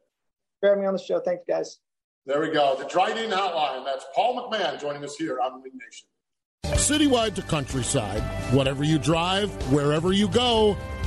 For 0.60 0.74
me 0.76 0.86
on 0.86 0.92
the 0.92 0.98
show. 0.98 1.20
Thanks, 1.20 1.44
guys. 1.46 1.78
There 2.26 2.40
we 2.40 2.50
go. 2.50 2.76
The 2.76 2.84
Drydene 2.84 3.30
Hotline. 3.30 3.84
That's 3.84 4.04
Paul 4.14 4.50
McMahan 4.50 4.80
joining 4.80 5.04
us 5.04 5.16
here 5.16 5.40
on 5.40 5.62
Winged 5.62 5.74
Nation. 5.74 6.08
Citywide 6.76 7.34
to 7.34 7.42
countryside, 7.42 8.22
whatever 8.52 8.82
you 8.82 8.98
drive, 8.98 9.50
wherever 9.72 10.12
you 10.12 10.28
go, 10.28 10.76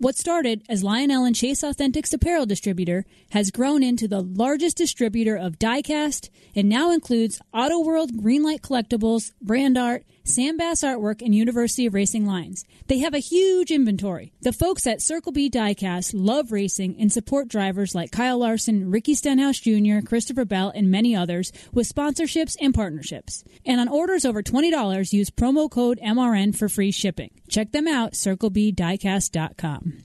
What 0.00 0.16
started 0.16 0.62
as 0.66 0.82
Lionel 0.82 1.24
and 1.24 1.36
Chase 1.36 1.60
Authentics 1.60 2.14
apparel 2.14 2.46
distributor 2.46 3.04
has 3.32 3.50
grown 3.50 3.82
into 3.82 4.08
the 4.08 4.22
largest 4.22 4.78
distributor 4.78 5.36
of 5.36 5.58
diecast 5.58 6.30
and 6.56 6.70
now 6.70 6.90
includes 6.90 7.42
Auto 7.52 7.84
World 7.84 8.14
Greenlight 8.14 8.62
Collectibles, 8.62 9.32
Brand 9.42 9.76
Art, 9.76 10.06
Sam 10.30 10.56
Bass 10.56 10.82
Artwork, 10.82 11.20
and 11.22 11.34
University 11.34 11.86
of 11.86 11.94
Racing 11.94 12.24
lines. 12.24 12.64
They 12.86 12.98
have 13.00 13.14
a 13.14 13.18
huge 13.18 13.70
inventory. 13.70 14.32
The 14.40 14.52
folks 14.52 14.86
at 14.86 15.02
Circle 15.02 15.32
B 15.32 15.50
Diecast 15.50 16.12
love 16.14 16.52
racing 16.52 16.96
and 16.98 17.12
support 17.12 17.48
drivers 17.48 17.94
like 17.94 18.12
Kyle 18.12 18.38
Larson, 18.38 18.90
Ricky 18.90 19.14
Stenhouse 19.14 19.58
Jr., 19.58 19.98
Christopher 20.06 20.44
Bell, 20.44 20.72
and 20.74 20.90
many 20.90 21.14
others 21.14 21.52
with 21.72 21.92
sponsorships 21.92 22.56
and 22.60 22.72
partnerships. 22.72 23.44
And 23.66 23.80
on 23.80 23.88
orders 23.88 24.24
over 24.24 24.42
$20, 24.42 25.12
use 25.12 25.30
promo 25.30 25.70
code 25.70 25.98
MRN 26.02 26.56
for 26.56 26.68
free 26.68 26.92
shipping. 26.92 27.32
Check 27.48 27.72
them 27.72 27.88
out, 27.88 28.12
circlebdiecast.com. 28.12 30.04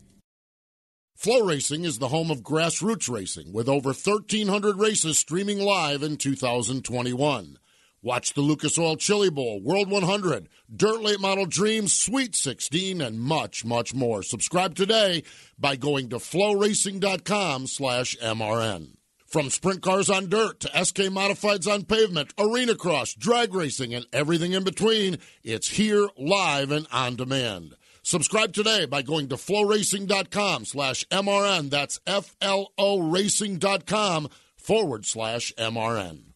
FloRacing 1.18 1.86
is 1.86 2.00
the 2.00 2.10
home 2.10 2.30
of 2.30 2.42
grassroots 2.42 3.10
racing 3.10 3.54
with 3.54 3.70
over 3.70 3.90
1,300 3.90 4.78
races 4.78 5.18
streaming 5.18 5.60
live 5.60 6.04
in 6.04 6.18
2021. 6.18 7.58
Watch 8.06 8.36
the 8.36 8.42
Lucas 8.42 8.78
Oil 8.78 8.98
Chili 8.98 9.32
Bowl, 9.32 9.60
World 9.60 9.90
100, 9.90 10.48
Dirt 10.72 11.02
Late 11.02 11.20
Model 11.20 11.48
Dreams, 11.48 11.92
Sweet 11.92 12.36
16, 12.36 13.02
and 13.02 13.20
much, 13.20 13.66
much 13.66 13.96
more. 13.96 14.22
Subscribe 14.22 14.76
today 14.76 15.24
by 15.58 15.76
going 15.76 16.10
to 16.10 16.18
floracing.com 16.18 17.66
slash 17.66 18.16
MRN. 18.18 18.98
From 19.26 19.50
sprint 19.50 19.82
cars 19.82 20.12
on 20.12 20.30
dirt 20.30 20.60
to 20.60 20.86
SK 20.86 21.10
modifieds 21.10 21.68
on 21.68 21.86
pavement, 21.86 22.32
arena 22.38 22.76
cross, 22.76 23.16
drag 23.16 23.56
racing, 23.56 23.96
and 23.96 24.06
everything 24.14 24.54
in 24.54 24.64
between, 24.64 25.18
it's 25.44 25.70
here 25.70 26.08
live 26.16 26.70
and 26.70 26.86
on 26.92 27.16
demand. 27.16 27.74
Subscribe 28.04 28.54
today 28.54 28.86
by 28.86 29.02
going 29.02 29.30
to 29.30 29.36
floracing.com 29.36 30.66
slash 30.66 31.06
MRN. 31.06 31.72
That's 31.72 32.00
F-L-O 32.06 33.00
racing.com 33.10 34.30
forward 34.58 35.08
slash 35.08 35.52
MRN. 35.58 36.35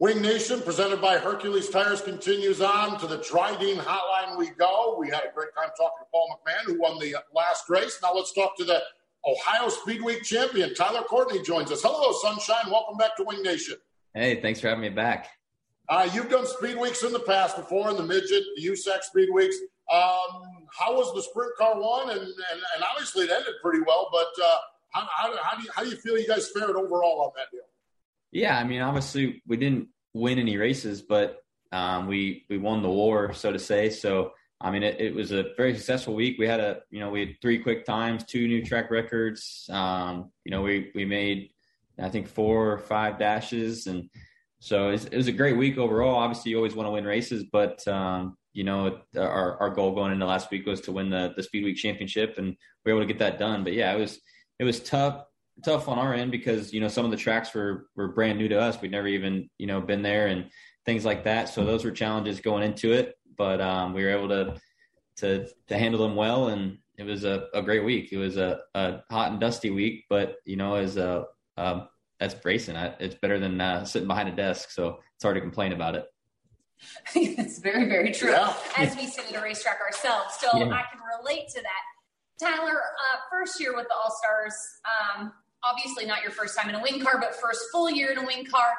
Winged 0.00 0.22
Nation, 0.22 0.62
presented 0.62 1.02
by 1.02 1.18
Hercules 1.18 1.68
Tires, 1.68 2.00
continues 2.00 2.62
on 2.62 2.98
to 3.00 3.06
the 3.06 3.18
Drydene 3.18 3.76
Hotline. 3.76 4.38
We 4.38 4.48
go. 4.48 4.96
We 4.98 5.08
had 5.08 5.24
a 5.30 5.34
great 5.34 5.50
time 5.54 5.68
talking 5.76 5.98
to 6.00 6.06
Paul 6.10 6.40
McMahan, 6.40 6.64
who 6.64 6.80
won 6.80 6.98
the 6.98 7.16
last 7.34 7.68
race. 7.68 7.98
Now 8.02 8.14
let's 8.14 8.32
talk 8.32 8.56
to 8.56 8.64
the 8.64 8.80
Ohio 9.26 9.68
Speed 9.68 10.00
Week 10.00 10.22
champion. 10.22 10.72
Tyler 10.72 11.02
Courtney 11.02 11.42
joins 11.42 11.70
us. 11.70 11.82
Hello, 11.82 12.16
Sunshine. 12.22 12.72
Welcome 12.72 12.96
back 12.96 13.14
to 13.18 13.24
Winged 13.24 13.44
Nation. 13.44 13.74
Hey, 14.14 14.40
thanks 14.40 14.58
for 14.58 14.68
having 14.68 14.80
me 14.80 14.88
back. 14.88 15.28
Uh, 15.86 16.08
you've 16.14 16.30
done 16.30 16.46
Speed 16.46 16.78
Weeks 16.78 17.02
in 17.02 17.12
the 17.12 17.20
past 17.20 17.56
before, 17.56 17.90
in 17.90 17.98
the 17.98 18.02
midget, 18.02 18.42
the 18.56 18.68
USAC 18.68 19.02
Speed 19.02 19.28
Weeks. 19.34 19.56
Um, 19.92 20.64
how 20.78 20.96
was 20.96 21.12
the 21.14 21.20
sprint 21.20 21.52
car 21.58 21.78
one? 21.78 22.08
And, 22.08 22.20
and, 22.22 22.32
and 22.74 22.84
obviously 22.90 23.24
it 23.26 23.30
ended 23.30 23.52
pretty 23.62 23.80
well, 23.86 24.08
but 24.10 24.28
uh, 24.42 24.56
how, 24.92 25.06
how, 25.14 25.36
how, 25.42 25.56
do 25.58 25.62
you, 25.62 25.70
how 25.74 25.82
do 25.82 25.90
you 25.90 25.96
feel 25.96 26.18
you 26.18 26.26
guys 26.26 26.48
fared 26.48 26.70
overall 26.70 27.20
on 27.20 27.32
that 27.36 27.50
deal? 27.52 27.64
Yeah, 28.32 28.58
I 28.58 28.64
mean, 28.64 28.80
obviously 28.80 29.42
we 29.46 29.56
didn't 29.56 29.88
win 30.14 30.38
any 30.38 30.56
races, 30.56 31.02
but 31.02 31.38
um, 31.72 32.06
we 32.06 32.44
we 32.48 32.58
won 32.58 32.82
the 32.82 32.90
war, 32.90 33.32
so 33.32 33.52
to 33.52 33.58
say. 33.58 33.90
So 33.90 34.32
I 34.60 34.70
mean, 34.70 34.82
it, 34.82 35.00
it, 35.00 35.14
was 35.14 35.32
a 35.32 35.46
very 35.56 35.74
successful 35.74 36.14
week. 36.14 36.36
We 36.38 36.46
had 36.46 36.60
a 36.60 36.80
you 36.90 37.00
know 37.00 37.10
we 37.10 37.20
had 37.20 37.40
three 37.40 37.58
quick 37.58 37.84
times, 37.84 38.24
two 38.24 38.46
new 38.46 38.64
track 38.64 38.90
records. 38.90 39.68
Um, 39.70 40.30
you 40.44 40.50
know, 40.50 40.62
we 40.62 40.90
we 40.94 41.04
made 41.04 41.50
I 41.98 42.08
think 42.08 42.28
four 42.28 42.72
or 42.72 42.78
five 42.78 43.18
dashes, 43.18 43.86
and 43.86 44.10
so 44.58 44.90
it 44.90 45.14
was 45.14 45.28
a 45.28 45.32
great 45.32 45.56
week 45.56 45.78
overall. 45.78 46.16
Obviously, 46.16 46.50
you 46.50 46.56
always 46.56 46.74
want 46.74 46.86
to 46.86 46.92
win 46.92 47.04
races, 47.04 47.44
but 47.50 47.86
um, 47.88 48.36
you 48.52 48.64
know 48.64 49.00
our 49.16 49.56
our 49.58 49.70
goal 49.70 49.94
going 49.94 50.12
into 50.12 50.26
last 50.26 50.50
week 50.50 50.66
was 50.66 50.82
to 50.82 50.92
win 50.92 51.10
the 51.10 51.32
the 51.36 51.42
Speed 51.42 51.64
Week 51.64 51.76
championship, 51.76 52.36
and 52.38 52.56
we 52.84 52.92
were 52.92 52.98
able 52.98 53.06
to 53.06 53.12
get 53.12 53.20
that 53.20 53.38
done. 53.38 53.64
But 53.64 53.74
yeah, 53.74 53.92
it 53.94 53.98
was 53.98 54.20
it 54.58 54.64
was 54.64 54.80
tough 54.80 55.24
tough 55.64 55.88
on 55.88 55.98
our 55.98 56.14
end 56.14 56.30
because 56.30 56.72
you 56.72 56.80
know 56.80 56.88
some 56.88 57.04
of 57.04 57.10
the 57.10 57.16
tracks 57.16 57.54
were 57.54 57.86
were 57.96 58.08
brand 58.08 58.38
new 58.38 58.48
to 58.48 58.60
us. 58.60 58.80
We'd 58.80 58.90
never 58.90 59.08
even 59.08 59.48
you 59.58 59.66
know 59.66 59.80
been 59.80 60.02
there 60.02 60.26
and 60.28 60.50
things 60.86 61.04
like 61.04 61.24
that. 61.24 61.48
So 61.48 61.64
those 61.64 61.84
were 61.84 61.90
challenges 61.90 62.40
going 62.40 62.62
into 62.62 62.92
it, 62.92 63.14
but 63.36 63.60
um, 63.60 63.94
we 63.94 64.02
were 64.04 64.10
able 64.10 64.28
to 64.28 64.60
to 65.16 65.48
to 65.68 65.78
handle 65.78 66.02
them 66.02 66.16
well, 66.16 66.48
and 66.48 66.78
it 66.98 67.04
was 67.04 67.24
a, 67.24 67.48
a 67.54 67.62
great 67.62 67.84
week. 67.84 68.12
It 68.12 68.18
was 68.18 68.36
a, 68.36 68.60
a 68.74 69.00
hot 69.10 69.32
and 69.32 69.40
dusty 69.40 69.70
week, 69.70 70.04
but 70.08 70.36
you 70.44 70.56
know 70.56 70.74
as 70.74 70.96
a 70.96 71.26
um, 71.56 71.88
that's 72.18 72.36
racing. 72.44 72.76
It's 72.76 73.14
better 73.14 73.38
than 73.38 73.60
uh, 73.60 73.84
sitting 73.84 74.08
behind 74.08 74.28
a 74.28 74.36
desk, 74.36 74.70
so 74.70 74.98
it's 75.14 75.24
hard 75.24 75.36
to 75.36 75.40
complain 75.40 75.72
about 75.72 75.94
it. 75.94 76.06
it's 77.14 77.58
very, 77.58 77.86
very 77.86 78.12
true. 78.12 78.30
Yeah. 78.30 78.54
As 78.76 78.96
we 78.96 79.06
sit 79.06 79.30
at 79.32 79.38
a 79.38 79.42
racetrack 79.42 79.80
ourselves, 79.80 80.34
so 80.38 80.48
Yeah. 80.56 80.66
I 80.66 80.84
can 80.90 81.00
relate 81.18 81.48
to 81.54 81.62
that. 81.62 82.46
Tyler, 82.46 82.72
uh, 82.72 83.18
first 83.30 83.60
year 83.60 83.76
with 83.76 83.86
the 83.88 83.94
All 83.94 84.14
Stars, 84.22 84.54
um, 84.84 85.32
obviously 85.64 86.06
not 86.06 86.22
your 86.22 86.30
first 86.30 86.58
time 86.58 86.68
in 86.68 86.74
a 86.74 86.82
wing 86.82 87.00
car, 87.00 87.18
but 87.20 87.34
first 87.34 87.60
full 87.72 87.90
year 87.90 88.12
in 88.12 88.18
a 88.18 88.26
wing 88.26 88.44
car. 88.46 88.72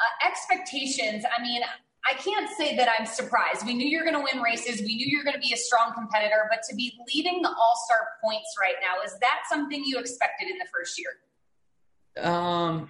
Uh, 0.00 0.28
expectations, 0.28 1.24
I 1.36 1.40
mean, 1.40 1.62
I 2.06 2.14
can't 2.14 2.48
say 2.58 2.76
that 2.76 2.88
I'm 2.98 3.06
surprised. 3.06 3.64
We 3.64 3.74
knew 3.74 3.86
you 3.86 3.98
were 3.98 4.04
going 4.04 4.16
to 4.16 4.32
win 4.32 4.42
races. 4.42 4.80
We 4.80 4.96
knew 4.96 5.06
you 5.06 5.18
were 5.18 5.24
going 5.24 5.34
to 5.34 5.40
be 5.40 5.54
a 5.54 5.56
strong 5.56 5.94
competitor, 5.94 6.48
but 6.50 6.60
to 6.68 6.74
be 6.74 6.92
leading 7.14 7.40
the 7.40 7.48
All 7.48 7.74
Star 7.86 8.08
points 8.22 8.54
right 8.60 8.74
now, 8.82 9.02
is 9.04 9.18
that 9.20 9.42
something 9.48 9.82
you 9.84 9.98
expected 9.98 10.50
in 10.50 10.58
the 10.58 10.66
first 10.72 11.00
year? 11.00 12.24
Um, 12.24 12.88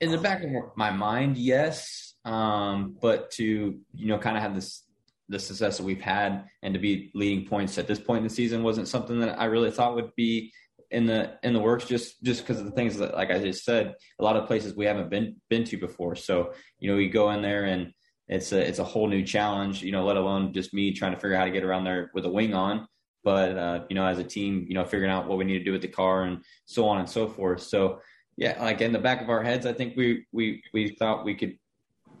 in 0.00 0.10
the 0.10 0.18
back 0.18 0.42
of 0.42 0.50
my 0.76 0.90
mind, 0.90 1.36
yes. 1.36 2.14
Um, 2.24 2.96
but 3.00 3.30
to 3.32 3.78
you 3.94 4.06
know, 4.06 4.18
kind 4.18 4.36
of 4.36 4.42
have 4.42 4.54
this 4.54 4.82
the 5.30 5.38
success 5.38 5.76
that 5.76 5.84
we've 5.84 6.00
had, 6.00 6.44
and 6.62 6.74
to 6.74 6.80
be 6.80 7.10
leading 7.14 7.46
points 7.46 7.78
at 7.78 7.86
this 7.86 8.00
point 8.00 8.18
in 8.18 8.24
the 8.24 8.30
season 8.30 8.62
wasn't 8.62 8.88
something 8.88 9.20
that 9.20 9.38
I 9.38 9.44
really 9.44 9.70
thought 9.70 9.94
would 9.94 10.14
be 10.16 10.52
in 10.90 11.06
the 11.06 11.38
in 11.42 11.52
the 11.52 11.60
works. 11.60 11.84
Just 11.84 12.22
just 12.22 12.42
because 12.42 12.60
of 12.60 12.66
the 12.66 12.72
things 12.72 12.96
that, 12.98 13.14
like 13.14 13.30
I 13.30 13.38
just 13.38 13.64
said, 13.64 13.94
a 14.18 14.24
lot 14.24 14.36
of 14.36 14.46
places 14.46 14.74
we 14.74 14.86
haven't 14.86 15.10
been 15.10 15.36
been 15.48 15.64
to 15.64 15.76
before. 15.76 16.16
So 16.16 16.52
you 16.78 16.90
know, 16.90 16.96
we 16.96 17.08
go 17.08 17.30
in 17.30 17.42
there 17.42 17.64
and 17.64 17.92
it's 18.28 18.52
a 18.52 18.60
it's 18.60 18.78
a 18.78 18.84
whole 18.84 19.08
new 19.08 19.22
challenge. 19.22 19.82
You 19.82 19.92
know, 19.92 20.04
let 20.04 20.16
alone 20.16 20.52
just 20.52 20.74
me 20.74 20.92
trying 20.92 21.12
to 21.12 21.18
figure 21.18 21.34
out 21.34 21.40
how 21.40 21.44
to 21.46 21.50
get 21.50 21.64
around 21.64 21.84
there 21.84 22.10
with 22.14 22.24
a 22.24 22.30
wing 22.30 22.54
on. 22.54 22.86
But 23.24 23.58
uh, 23.58 23.84
you 23.88 23.94
know, 23.94 24.06
as 24.06 24.18
a 24.18 24.24
team, 24.24 24.66
you 24.68 24.74
know, 24.74 24.84
figuring 24.84 25.10
out 25.10 25.26
what 25.26 25.38
we 25.38 25.44
need 25.44 25.58
to 25.58 25.64
do 25.64 25.72
with 25.72 25.82
the 25.82 25.88
car 25.88 26.22
and 26.24 26.44
so 26.66 26.86
on 26.88 26.98
and 26.98 27.08
so 27.08 27.28
forth. 27.28 27.62
So 27.62 28.00
yeah, 28.36 28.62
like 28.62 28.80
in 28.80 28.92
the 28.92 28.98
back 28.98 29.20
of 29.20 29.30
our 29.30 29.42
heads, 29.42 29.66
I 29.66 29.72
think 29.72 29.96
we 29.96 30.26
we 30.32 30.62
we 30.72 30.90
thought 30.90 31.24
we 31.24 31.34
could 31.34 31.58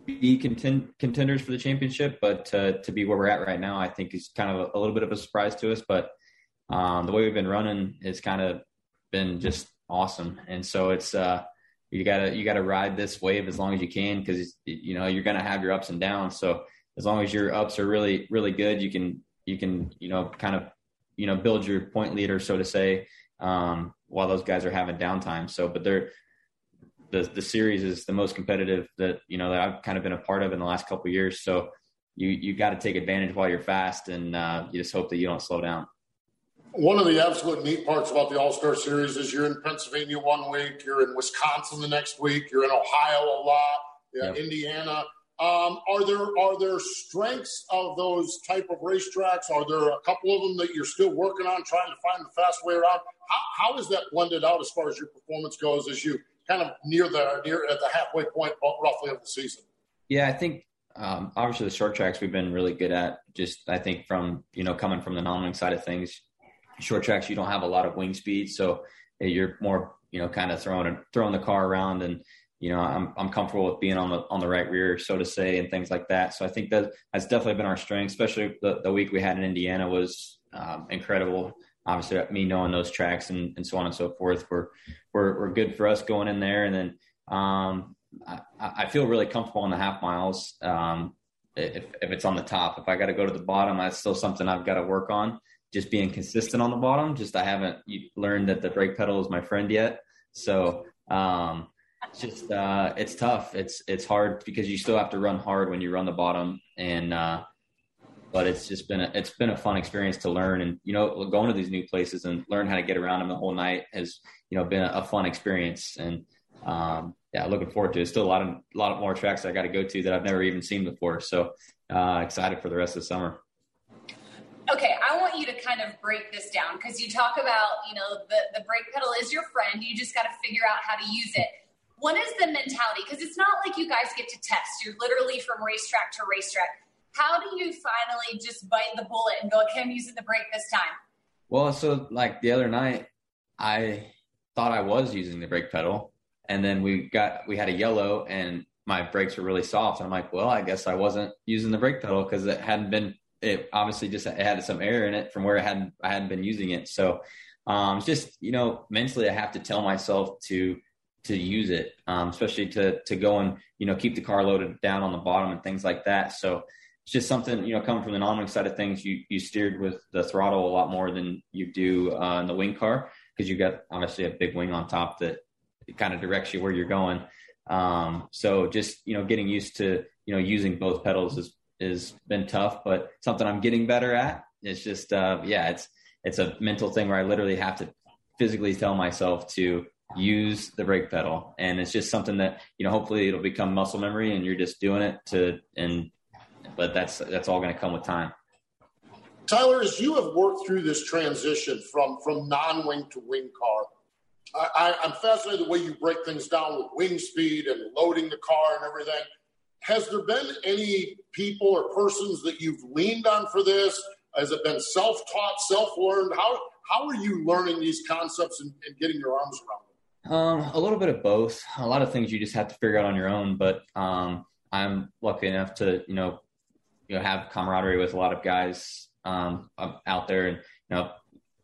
be 0.08 0.38
contend, 0.38 0.88
contenders 0.98 1.42
for 1.42 1.52
the 1.52 1.58
championship, 1.58 2.18
but 2.20 2.52
uh, 2.54 2.72
to 2.78 2.92
be 2.92 3.04
where 3.04 3.18
we're 3.18 3.28
at 3.28 3.46
right 3.46 3.60
now, 3.60 3.78
I 3.78 3.88
think 3.88 4.14
is 4.14 4.30
kind 4.34 4.50
of 4.50 4.68
a, 4.68 4.76
a 4.76 4.78
little 4.78 4.94
bit 4.94 5.02
of 5.02 5.12
a 5.12 5.16
surprise 5.16 5.54
to 5.56 5.70
us. 5.70 5.82
But 5.86 6.10
um, 6.70 7.06
the 7.06 7.12
way 7.12 7.24
we've 7.24 7.34
been 7.34 7.48
running 7.48 7.96
has 8.02 8.20
kind 8.20 8.40
of 8.40 8.62
been 9.12 9.40
just 9.40 9.68
awesome, 9.88 10.40
and 10.48 10.64
so 10.64 10.90
it's 10.90 11.14
uh, 11.14 11.42
you 11.90 12.04
gotta 12.04 12.34
you 12.34 12.44
gotta 12.44 12.62
ride 12.62 12.96
this 12.96 13.22
wave 13.22 13.48
as 13.48 13.58
long 13.58 13.74
as 13.74 13.80
you 13.80 13.88
can 13.88 14.20
because 14.20 14.54
you 14.64 14.94
know 14.94 15.06
you're 15.06 15.22
gonna 15.22 15.42
have 15.42 15.62
your 15.62 15.72
ups 15.72 15.90
and 15.90 16.00
downs. 16.00 16.38
So 16.38 16.64
as 16.96 17.06
long 17.06 17.22
as 17.24 17.32
your 17.32 17.54
ups 17.54 17.78
are 17.78 17.86
really 17.86 18.26
really 18.30 18.52
good, 18.52 18.82
you 18.82 18.90
can 18.90 19.22
you 19.46 19.58
can 19.58 19.92
you 19.98 20.08
know 20.08 20.30
kind 20.38 20.54
of 20.54 20.64
you 21.16 21.26
know 21.26 21.36
build 21.36 21.66
your 21.66 21.80
point 21.80 22.14
leader, 22.14 22.38
so 22.38 22.58
to 22.58 22.64
say, 22.64 23.08
um, 23.40 23.94
while 24.08 24.28
those 24.28 24.42
guys 24.42 24.64
are 24.64 24.70
having 24.70 24.96
downtime. 24.96 25.48
So, 25.48 25.68
but 25.68 25.84
they're 25.84 26.10
the 27.10 27.22
the 27.22 27.42
series 27.42 27.82
is 27.82 28.04
the 28.04 28.12
most 28.12 28.34
competitive 28.34 28.88
that 28.98 29.20
you 29.28 29.38
know 29.38 29.50
that 29.50 29.60
I've 29.60 29.82
kind 29.82 29.96
of 29.96 30.04
been 30.04 30.12
a 30.12 30.18
part 30.18 30.42
of 30.42 30.52
in 30.52 30.58
the 30.58 30.66
last 30.66 30.86
couple 30.86 31.10
years. 31.10 31.42
So 31.42 31.70
you 32.16 32.28
you 32.28 32.54
got 32.54 32.70
to 32.70 32.76
take 32.76 32.96
advantage 32.96 33.34
while 33.34 33.48
you're 33.48 33.60
fast, 33.60 34.08
and 34.08 34.36
uh, 34.36 34.66
you 34.70 34.80
just 34.80 34.92
hope 34.92 35.08
that 35.10 35.16
you 35.16 35.26
don't 35.26 35.42
slow 35.42 35.60
down. 35.60 35.86
One 36.72 36.98
of 36.98 37.06
the 37.06 37.24
absolute 37.24 37.64
neat 37.64 37.86
parts 37.86 38.10
about 38.10 38.30
the 38.30 38.38
All 38.38 38.52
Star 38.52 38.74
Series 38.74 39.16
is 39.16 39.32
you're 39.32 39.46
in 39.46 39.60
Pennsylvania 39.62 40.18
one 40.18 40.50
week, 40.50 40.84
you're 40.84 41.02
in 41.02 41.16
Wisconsin 41.16 41.80
the 41.80 41.88
next 41.88 42.20
week, 42.20 42.50
you're 42.52 42.64
in 42.64 42.70
Ohio 42.70 43.24
a 43.24 43.40
lot, 43.44 43.78
yeah. 44.14 44.34
Indiana. 44.34 45.04
Um, 45.40 45.78
are 45.88 46.04
there 46.04 46.36
are 46.38 46.58
there 46.58 46.78
strengths 46.80 47.64
of 47.70 47.96
those 47.96 48.40
type 48.46 48.66
of 48.70 48.78
racetracks? 48.80 49.50
Are 49.52 49.64
there 49.68 49.90
a 49.90 50.00
couple 50.04 50.34
of 50.34 50.42
them 50.42 50.56
that 50.56 50.74
you're 50.74 50.84
still 50.84 51.14
working 51.14 51.46
on, 51.46 51.62
trying 51.64 51.86
to 51.86 51.96
find 52.02 52.24
the 52.24 52.30
fast 52.34 52.64
way 52.64 52.74
around? 52.74 53.00
How, 53.28 53.70
how 53.72 53.78
is 53.78 53.88
that 53.88 54.02
blended 54.10 54.44
out 54.44 54.60
as 54.60 54.70
far 54.70 54.88
as 54.88 54.98
your 54.98 55.08
performance 55.08 55.56
goes 55.56 55.88
as 55.88 56.04
you 56.04 56.18
kind 56.48 56.62
of 56.62 56.72
near 56.84 57.08
the 57.08 57.40
near 57.44 57.64
at 57.70 57.78
the 57.78 57.88
halfway 57.92 58.24
point 58.24 58.52
roughly 58.62 59.10
of 59.10 59.20
the 59.20 59.26
season? 59.26 59.62
Yeah, 60.08 60.26
I 60.26 60.32
think 60.32 60.64
um, 60.96 61.30
obviously 61.36 61.66
the 61.66 61.74
short 61.74 61.94
tracks 61.94 62.20
we've 62.20 62.32
been 62.32 62.52
really 62.52 62.74
good 62.74 62.90
at. 62.90 63.20
Just 63.32 63.68
I 63.68 63.78
think 63.78 64.06
from 64.06 64.42
you 64.52 64.64
know 64.64 64.74
coming 64.74 65.00
from 65.00 65.14
the 65.14 65.22
non-wing 65.22 65.54
side 65.54 65.72
of 65.72 65.84
things, 65.84 66.20
short 66.80 67.02
tracks 67.02 67.28
you 67.28 67.36
don't 67.36 67.50
have 67.50 67.62
a 67.62 67.66
lot 67.66 67.86
of 67.86 67.96
wing 67.96 68.14
speed, 68.14 68.48
so 68.48 68.84
you're 69.20 69.56
more 69.60 69.94
you 70.10 70.20
know 70.20 70.28
kind 70.28 70.50
of 70.50 70.62
throwing 70.62 70.98
throwing 71.12 71.32
the 71.32 71.38
car 71.38 71.66
around 71.66 72.02
and 72.02 72.22
you 72.60 72.70
know 72.70 72.80
I'm 72.80 73.12
I'm 73.16 73.28
comfortable 73.28 73.66
with 73.66 73.80
being 73.80 73.96
on 73.96 74.10
the 74.10 74.24
on 74.30 74.40
the 74.40 74.48
right 74.48 74.68
rear, 74.70 74.98
so 74.98 75.16
to 75.18 75.24
say, 75.24 75.58
and 75.58 75.70
things 75.70 75.90
like 75.90 76.08
that. 76.08 76.34
So 76.34 76.44
I 76.44 76.48
think 76.48 76.70
that 76.70 76.92
that's 77.12 77.26
definitely 77.26 77.54
been 77.54 77.66
our 77.66 77.76
strength, 77.76 78.10
especially 78.10 78.56
the, 78.62 78.80
the 78.82 78.92
week 78.92 79.12
we 79.12 79.20
had 79.20 79.38
in 79.38 79.44
Indiana 79.44 79.88
was 79.88 80.38
um, 80.52 80.86
incredible. 80.90 81.52
Obviously, 81.86 82.20
me 82.30 82.44
knowing 82.44 82.72
those 82.72 82.90
tracks 82.90 83.30
and, 83.30 83.54
and 83.56 83.66
so 83.66 83.78
on 83.78 83.86
and 83.86 83.94
so 83.94 84.10
forth 84.10 84.50
were 84.50 84.70
were 85.14 85.38
were 85.38 85.52
good 85.52 85.76
for 85.76 85.86
us 85.86 86.02
going 86.02 86.28
in 86.28 86.40
there, 86.40 86.64
and 86.64 86.74
then 86.74 86.98
um, 87.28 87.94
I, 88.26 88.40
I 88.60 88.86
feel 88.86 89.06
really 89.06 89.26
comfortable 89.26 89.62
on 89.62 89.70
the 89.70 89.76
half 89.76 90.02
miles. 90.02 90.54
Um, 90.60 91.14
if 91.56 91.84
if 92.02 92.10
it's 92.10 92.24
on 92.24 92.36
the 92.36 92.42
top, 92.42 92.78
if 92.78 92.88
I 92.88 92.96
got 92.96 93.06
to 93.06 93.14
go 93.14 93.26
to 93.26 93.32
the 93.32 93.44
bottom, 93.44 93.78
that's 93.78 93.98
still 93.98 94.14
something 94.14 94.48
I've 94.48 94.66
got 94.66 94.74
to 94.74 94.82
work 94.82 95.10
on. 95.10 95.38
Just 95.72 95.90
being 95.90 96.10
consistent 96.10 96.62
on 96.62 96.70
the 96.70 96.76
bottom. 96.76 97.14
Just 97.14 97.36
I 97.36 97.44
haven't 97.44 97.78
learned 98.16 98.48
that 98.48 98.62
the 98.62 98.70
brake 98.70 98.96
pedal 98.96 99.20
is 99.20 99.28
my 99.28 99.40
friend 99.40 99.70
yet. 99.70 100.00
So 100.32 100.86
um, 101.10 101.68
it's 102.10 102.20
just 102.20 102.50
uh, 102.50 102.94
it's 102.96 103.14
tough. 103.14 103.54
It's 103.54 103.82
it's 103.86 104.04
hard 104.04 104.44
because 104.44 104.68
you 104.68 104.78
still 104.78 104.96
have 104.96 105.10
to 105.10 105.18
run 105.18 105.38
hard 105.38 105.70
when 105.70 105.80
you 105.80 105.90
run 105.90 106.06
the 106.06 106.12
bottom, 106.12 106.60
and 106.76 107.12
uh, 107.12 107.42
but 108.32 108.46
it's 108.46 108.68
just 108.68 108.88
been 108.88 109.00
a, 109.00 109.10
it's 109.14 109.30
been 109.30 109.50
a 109.50 109.56
fun 109.56 109.76
experience 109.76 110.16
to 110.18 110.30
learn, 110.30 110.60
and 110.60 110.78
you 110.84 110.92
know 110.92 111.28
going 111.30 111.48
to 111.48 111.54
these 111.54 111.70
new 111.70 111.86
places 111.86 112.24
and 112.24 112.44
learn 112.48 112.66
how 112.66 112.76
to 112.76 112.82
get 112.82 112.96
around 112.96 113.20
them 113.20 113.28
the 113.28 113.36
whole 113.36 113.54
night 113.54 113.84
has 113.92 114.20
you 114.50 114.58
know 114.58 114.64
been 114.64 114.82
a, 114.82 114.92
a 114.94 115.04
fun 115.04 115.26
experience, 115.26 115.96
and 115.98 116.24
um, 116.64 117.14
yeah, 117.32 117.46
looking 117.46 117.70
forward 117.70 117.92
to 117.94 118.00
it. 118.00 118.06
Still 118.06 118.24
a 118.24 118.26
lot 118.26 118.42
of 118.42 118.48
a 118.48 118.62
lot 118.74 118.98
more 119.00 119.14
tracks 119.14 119.44
I 119.44 119.52
got 119.52 119.62
to 119.62 119.68
go 119.68 119.82
to 119.82 120.02
that 120.04 120.12
I've 120.12 120.24
never 120.24 120.42
even 120.42 120.62
seen 120.62 120.84
before, 120.84 121.20
so 121.20 121.52
uh, 121.90 122.22
excited 122.24 122.62
for 122.62 122.68
the 122.68 122.76
rest 122.76 122.96
of 122.96 123.02
the 123.02 123.06
summer. 123.06 123.40
Okay, 124.70 124.96
I 125.02 125.16
want 125.18 125.38
you 125.38 125.46
to 125.46 125.54
kind 125.60 125.80
of 125.80 125.98
break 126.02 126.30
this 126.30 126.50
down 126.50 126.76
because 126.76 127.00
you 127.00 127.10
talk 127.10 127.36
about, 127.40 127.88
you 127.88 127.94
know, 127.94 128.18
the, 128.28 128.58
the 128.58 128.64
brake 128.64 128.84
pedal 128.92 129.08
is 129.20 129.32
your 129.32 129.44
friend. 129.44 129.82
You 129.82 129.96
just 129.96 130.14
got 130.14 130.22
to 130.22 130.30
figure 130.44 130.62
out 130.68 130.78
how 130.82 130.96
to 130.96 131.10
use 131.10 131.32
it. 131.36 131.48
What 131.98 132.16
is 132.16 132.32
the 132.38 132.46
mentality? 132.46 133.02
Because 133.04 133.22
it's 133.22 133.36
not 133.36 133.48
like 133.66 133.78
you 133.78 133.88
guys 133.88 134.12
get 134.16 134.28
to 134.28 134.38
test. 134.40 134.84
You're 134.84 134.94
literally 135.00 135.40
from 135.40 135.64
racetrack 135.64 136.12
to 136.12 136.22
racetrack. 136.30 136.68
How 137.12 137.40
do 137.40 137.56
you 137.56 137.72
finally 137.72 138.38
just 138.44 138.68
bite 138.68 138.92
the 138.94 139.04
bullet 139.04 139.36
and 139.42 139.50
go, 139.50 139.62
okay, 139.62 139.80
I'm 139.80 139.90
using 139.90 140.14
the 140.14 140.22
brake 140.22 140.46
this 140.52 140.70
time? 140.70 140.94
Well, 141.48 141.72
so 141.72 142.06
like 142.10 142.40
the 142.42 142.52
other 142.52 142.68
night, 142.68 143.06
I 143.58 144.08
thought 144.54 144.72
I 144.72 144.82
was 144.82 145.14
using 145.14 145.40
the 145.40 145.46
brake 145.46 145.72
pedal, 145.72 146.12
and 146.48 146.62
then 146.62 146.82
we 146.82 147.08
got 147.08 147.48
we 147.48 147.56
had 147.56 147.68
a 147.68 147.72
yellow, 147.72 148.26
and 148.26 148.66
my 148.86 149.02
brakes 149.02 149.36
were 149.36 149.44
really 149.44 149.62
soft, 149.62 150.00
and 150.00 150.06
I'm 150.06 150.10
like, 150.10 150.32
well, 150.32 150.48
I 150.48 150.62
guess 150.62 150.86
I 150.86 150.94
wasn't 150.94 151.32
using 151.46 151.70
the 151.70 151.78
brake 151.78 152.02
pedal 152.02 152.22
because 152.22 152.46
it 152.46 152.60
hadn't 152.60 152.90
been. 152.90 153.14
It 153.40 153.68
obviously 153.72 154.08
just 154.08 154.26
had 154.26 154.62
some 154.64 154.82
error 154.82 155.06
in 155.06 155.14
it 155.14 155.32
from 155.32 155.44
where 155.44 155.58
I 155.58 155.62
hadn't 155.62 155.92
I 156.02 156.12
hadn't 156.12 156.28
been 156.28 156.44
using 156.44 156.70
it. 156.70 156.88
So 156.88 157.20
um, 157.66 157.98
it's 157.98 158.06
just 158.06 158.36
you 158.40 158.52
know 158.52 158.86
mentally 158.90 159.28
I 159.28 159.32
have 159.32 159.52
to 159.52 159.60
tell 159.60 159.82
myself 159.82 160.40
to 160.46 160.76
to 161.24 161.36
use 161.36 161.70
it, 161.70 161.92
um, 162.06 162.30
especially 162.30 162.66
to 162.68 163.00
to 163.02 163.16
go 163.16 163.38
and 163.38 163.58
you 163.78 163.86
know 163.86 163.94
keep 163.94 164.14
the 164.14 164.20
car 164.20 164.42
loaded 164.42 164.80
down 164.80 165.02
on 165.02 165.12
the 165.12 165.18
bottom 165.18 165.52
and 165.52 165.62
things 165.62 165.84
like 165.84 166.04
that. 166.06 166.32
So 166.32 166.64
it's 167.04 167.12
just 167.12 167.28
something 167.28 167.64
you 167.64 167.74
know 167.74 167.80
coming 167.80 168.02
from 168.02 168.12
the 168.12 168.18
non-wing 168.18 168.48
side 168.48 168.66
of 168.66 168.76
things. 168.76 169.04
You 169.04 169.22
you 169.28 169.38
steered 169.38 169.80
with 169.80 170.02
the 170.12 170.24
throttle 170.24 170.68
a 170.68 170.72
lot 170.72 170.90
more 170.90 171.10
than 171.10 171.42
you 171.52 171.72
do 171.72 172.16
uh, 172.16 172.40
in 172.40 172.46
the 172.46 172.54
wing 172.54 172.74
car 172.74 173.10
because 173.36 173.48
you 173.48 173.56
got 173.56 173.80
obviously 173.90 174.24
a 174.24 174.30
big 174.30 174.54
wing 174.54 174.72
on 174.72 174.88
top 174.88 175.18
that 175.20 175.38
kind 175.96 176.12
of 176.12 176.20
directs 176.20 176.52
you 176.52 176.60
where 176.60 176.72
you're 176.72 176.88
going. 176.88 177.22
Um, 177.68 178.28
so 178.30 178.66
just 178.66 179.06
you 179.06 179.14
know 179.14 179.24
getting 179.24 179.48
used 179.48 179.76
to 179.76 180.04
you 180.26 180.34
know 180.34 180.40
using 180.40 180.78
both 180.78 181.04
pedals 181.04 181.36
has 181.36 181.52
has 181.80 182.14
been 182.26 182.46
tough, 182.46 182.84
but 182.84 183.10
something 183.20 183.46
I'm 183.46 183.60
getting 183.60 183.86
better 183.86 184.14
at. 184.14 184.44
It's 184.62 184.82
just 184.82 185.12
uh, 185.12 185.40
yeah, 185.44 185.70
it's 185.70 185.88
it's 186.24 186.38
a 186.38 186.56
mental 186.60 186.90
thing 186.90 187.08
where 187.08 187.18
I 187.18 187.22
literally 187.22 187.56
have 187.56 187.76
to 187.76 187.88
physically 188.38 188.74
tell 188.74 188.94
myself 188.94 189.48
to 189.54 189.86
use 190.16 190.70
the 190.76 190.84
brake 190.84 191.10
pedal, 191.10 191.54
and 191.58 191.80
it's 191.80 191.92
just 191.92 192.10
something 192.10 192.38
that 192.38 192.60
you 192.78 192.84
know 192.84 192.90
hopefully 192.90 193.28
it'll 193.28 193.40
become 193.40 193.74
muscle 193.74 194.00
memory, 194.00 194.34
and 194.34 194.44
you're 194.44 194.56
just 194.56 194.80
doing 194.80 195.02
it 195.02 195.18
to 195.26 195.60
and 195.76 196.10
but 196.76 196.94
that's 196.94 197.18
that's 197.18 197.48
all 197.48 197.60
going 197.60 197.72
to 197.72 197.78
come 197.78 197.92
with 197.92 198.04
time. 198.04 198.32
Tyler, 199.46 199.80
as 199.80 199.98
you 199.98 200.14
have 200.14 200.34
worked 200.34 200.66
through 200.66 200.82
this 200.82 201.04
transition 201.04 201.80
from 201.92 202.18
from 202.22 202.48
non-wing 202.48 203.06
to 203.12 203.22
wing 203.26 203.50
car, 203.58 203.84
I, 204.54 204.94
I'm 205.02 205.12
fascinated 205.12 205.66
the 205.66 205.70
way 205.70 205.78
you 205.78 205.94
break 205.94 206.18
things 206.24 206.48
down 206.48 206.76
with 206.76 206.86
wing 206.94 207.18
speed 207.18 207.66
and 207.66 207.92
loading 207.96 208.28
the 208.28 208.38
car 208.38 208.76
and 208.76 208.86
everything. 208.86 209.24
Has 209.80 210.08
there 210.08 210.22
been 210.22 210.48
any 210.64 211.16
people 211.32 211.68
or 211.68 211.94
persons 211.94 212.42
that 212.42 212.60
you've 212.60 212.82
leaned 212.92 213.26
on 213.26 213.46
for 213.48 213.62
this? 213.62 214.00
Has 214.36 214.50
it 214.50 214.62
been 214.64 214.80
self-taught, 214.80 215.60
self-learned? 215.68 216.32
How 216.36 216.58
how 216.90 217.06
are 217.06 217.14
you 217.14 217.44
learning 217.44 217.80
these 217.80 218.02
concepts 218.08 218.60
and, 218.60 218.72
and 218.86 218.96
getting 218.98 219.18
your 219.18 219.38
arms 219.38 219.60
around 219.60 219.80
them? 219.80 219.88
Um, 220.28 220.60
a 220.74 220.80
little 220.80 220.98
bit 220.98 221.08
of 221.08 221.22
both. 221.22 221.62
A 221.78 221.86
lot 221.86 222.02
of 222.02 222.12
things 222.12 222.32
you 222.32 222.38
just 222.38 222.54
have 222.54 222.68
to 222.68 222.74
figure 222.76 222.98
out 222.98 223.04
on 223.04 223.14
your 223.14 223.28
own. 223.28 223.56
But 223.56 223.82
um, 223.94 224.46
I'm 224.72 225.12
lucky 225.22 225.48
enough 225.48 225.74
to 225.76 226.02
you 226.06 226.14
know 226.14 226.40
you 227.08 227.16
know 227.16 227.22
have 227.22 227.50
camaraderie 227.50 227.98
with 227.98 228.14
a 228.14 228.16
lot 228.16 228.32
of 228.32 228.42
guys 228.42 229.08
um, 229.24 229.70
out 230.06 230.28
there, 230.28 230.48
and 230.48 230.56
you 230.56 230.96
know 230.96 231.12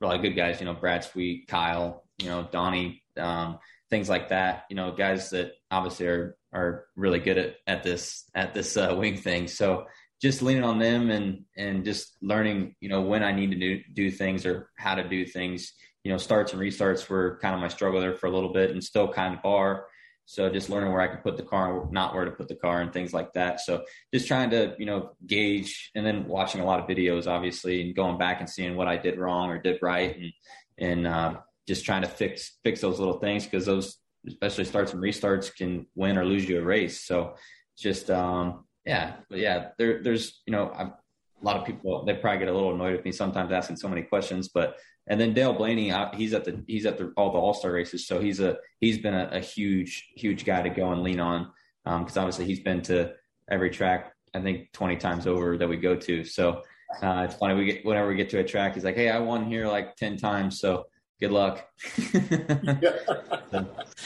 of 0.02 0.22
good 0.22 0.36
guys. 0.36 0.60
You 0.60 0.66
know 0.66 0.74
Brad 0.74 1.04
Sweet, 1.04 1.46
Kyle, 1.48 2.04
you 2.18 2.28
know 2.28 2.48
Donny, 2.50 3.02
um, 3.16 3.58
things 3.90 4.08
like 4.08 4.28
that. 4.30 4.64
You 4.70 4.76
know 4.76 4.92
guys 4.92 5.30
that 5.30 5.52
obviously 5.70 6.06
are 6.06 6.36
are 6.54 6.86
really 6.96 7.18
good 7.18 7.38
at 7.38 7.56
at 7.66 7.82
this 7.82 8.24
at 8.34 8.54
this 8.54 8.76
uh, 8.76 8.94
wing 8.96 9.16
thing. 9.16 9.48
So 9.48 9.86
just 10.22 10.40
leaning 10.40 10.64
on 10.64 10.78
them 10.78 11.10
and 11.10 11.44
and 11.56 11.84
just 11.84 12.16
learning, 12.22 12.76
you 12.80 12.88
know, 12.88 13.02
when 13.02 13.22
I 13.22 13.32
need 13.32 13.50
to 13.50 13.58
do 13.58 13.80
do 13.92 14.10
things 14.10 14.46
or 14.46 14.70
how 14.76 14.94
to 14.94 15.08
do 15.08 15.26
things. 15.26 15.72
You 16.04 16.12
know, 16.12 16.18
starts 16.18 16.52
and 16.52 16.60
restarts 16.60 17.08
were 17.08 17.38
kind 17.40 17.54
of 17.54 17.62
my 17.62 17.68
struggle 17.68 17.98
there 17.98 18.14
for 18.14 18.26
a 18.26 18.30
little 18.30 18.52
bit, 18.52 18.70
and 18.70 18.84
still 18.84 19.08
kind 19.10 19.34
of 19.34 19.44
are. 19.44 19.86
So 20.26 20.48
just 20.48 20.70
learning 20.70 20.92
where 20.92 21.02
I 21.02 21.08
can 21.08 21.18
put 21.18 21.36
the 21.36 21.42
car 21.42 21.86
not 21.90 22.14
where 22.14 22.24
to 22.24 22.30
put 22.30 22.48
the 22.48 22.54
car 22.54 22.80
and 22.80 22.92
things 22.92 23.12
like 23.12 23.32
that. 23.34 23.60
So 23.60 23.84
just 24.12 24.26
trying 24.26 24.50
to, 24.50 24.74
you 24.78 24.86
know, 24.86 25.10
gauge 25.26 25.90
and 25.94 26.04
then 26.04 26.26
watching 26.26 26.60
a 26.60 26.64
lot 26.64 26.80
of 26.80 26.88
videos, 26.88 27.26
obviously, 27.26 27.82
and 27.82 27.94
going 27.94 28.18
back 28.18 28.40
and 28.40 28.48
seeing 28.48 28.76
what 28.76 28.88
I 28.88 28.96
did 28.96 29.18
wrong 29.18 29.50
or 29.50 29.58
did 29.58 29.80
right 29.82 30.16
and, 30.16 30.32
and, 30.78 31.06
uh, 31.06 31.36
just 31.66 31.84
trying 31.84 32.02
to 32.02 32.08
fix, 32.08 32.58
fix 32.62 32.80
those 32.80 32.98
little 32.98 33.18
things 33.18 33.44
because 33.44 33.66
those, 33.66 33.98
especially 34.26 34.64
starts 34.64 34.92
and 34.92 35.02
restarts 35.02 35.54
can 35.54 35.86
win 35.94 36.18
or 36.18 36.24
lose 36.24 36.48
you 36.48 36.58
a 36.58 36.62
race. 36.62 37.04
So 37.04 37.34
just, 37.78 38.10
um, 38.10 38.64
yeah, 38.84 39.14
but 39.28 39.38
yeah, 39.38 39.68
there, 39.78 40.02
there's, 40.02 40.42
you 40.46 40.52
know, 40.52 40.72
I've, 40.74 40.88
a 40.88 41.44
lot 41.44 41.56
of 41.56 41.66
people, 41.66 42.04
they 42.04 42.14
probably 42.14 42.38
get 42.38 42.48
a 42.48 42.54
little 42.54 42.74
annoyed 42.74 42.96
with 42.96 43.04
me 43.04 43.12
sometimes 43.12 43.52
asking 43.52 43.76
so 43.76 43.88
many 43.88 44.02
questions, 44.02 44.48
but 44.48 44.78
and 45.06 45.20
then 45.20 45.34
Dale 45.34 45.52
Blaney, 45.52 45.92
he's 46.14 46.32
at 46.32 46.44
the 46.44 46.64
he's 46.66 46.86
at 46.86 46.96
the, 46.96 47.12
all 47.16 47.30
the 47.30 47.38
All 47.38 47.52
Star 47.52 47.72
races, 47.72 48.06
so 48.06 48.20
he's 48.20 48.40
a 48.40 48.56
he's 48.80 48.96
been 48.96 49.12
a, 49.12 49.28
a 49.32 49.40
huge 49.40 50.08
huge 50.16 50.46
guy 50.46 50.62
to 50.62 50.70
go 50.70 50.92
and 50.92 51.02
lean 51.02 51.20
on 51.20 51.52
because 51.84 52.16
um, 52.16 52.24
obviously 52.24 52.46
he's 52.46 52.60
been 52.60 52.80
to 52.82 53.12
every 53.50 53.68
track 53.68 54.14
I 54.34 54.40
think 54.40 54.72
twenty 54.72 54.96
times 54.96 55.26
over 55.26 55.56
that 55.58 55.68
we 55.68 55.76
go 55.76 55.94
to. 55.94 56.24
So 56.24 56.62
uh, 57.02 57.26
it's 57.28 57.34
funny 57.36 57.54
we 57.54 57.66
get 57.66 57.84
whenever 57.84 58.08
we 58.08 58.16
get 58.16 58.30
to 58.30 58.38
a 58.38 58.44
track, 58.44 58.74
he's 58.74 58.84
like, 58.84 58.96
"Hey, 58.96 59.10
I 59.10 59.18
won 59.18 59.46
here 59.46 59.66
like 59.66 59.96
ten 59.96 60.16
times, 60.16 60.58
so 60.58 60.86
good 61.26 61.32
luck." 61.32 61.66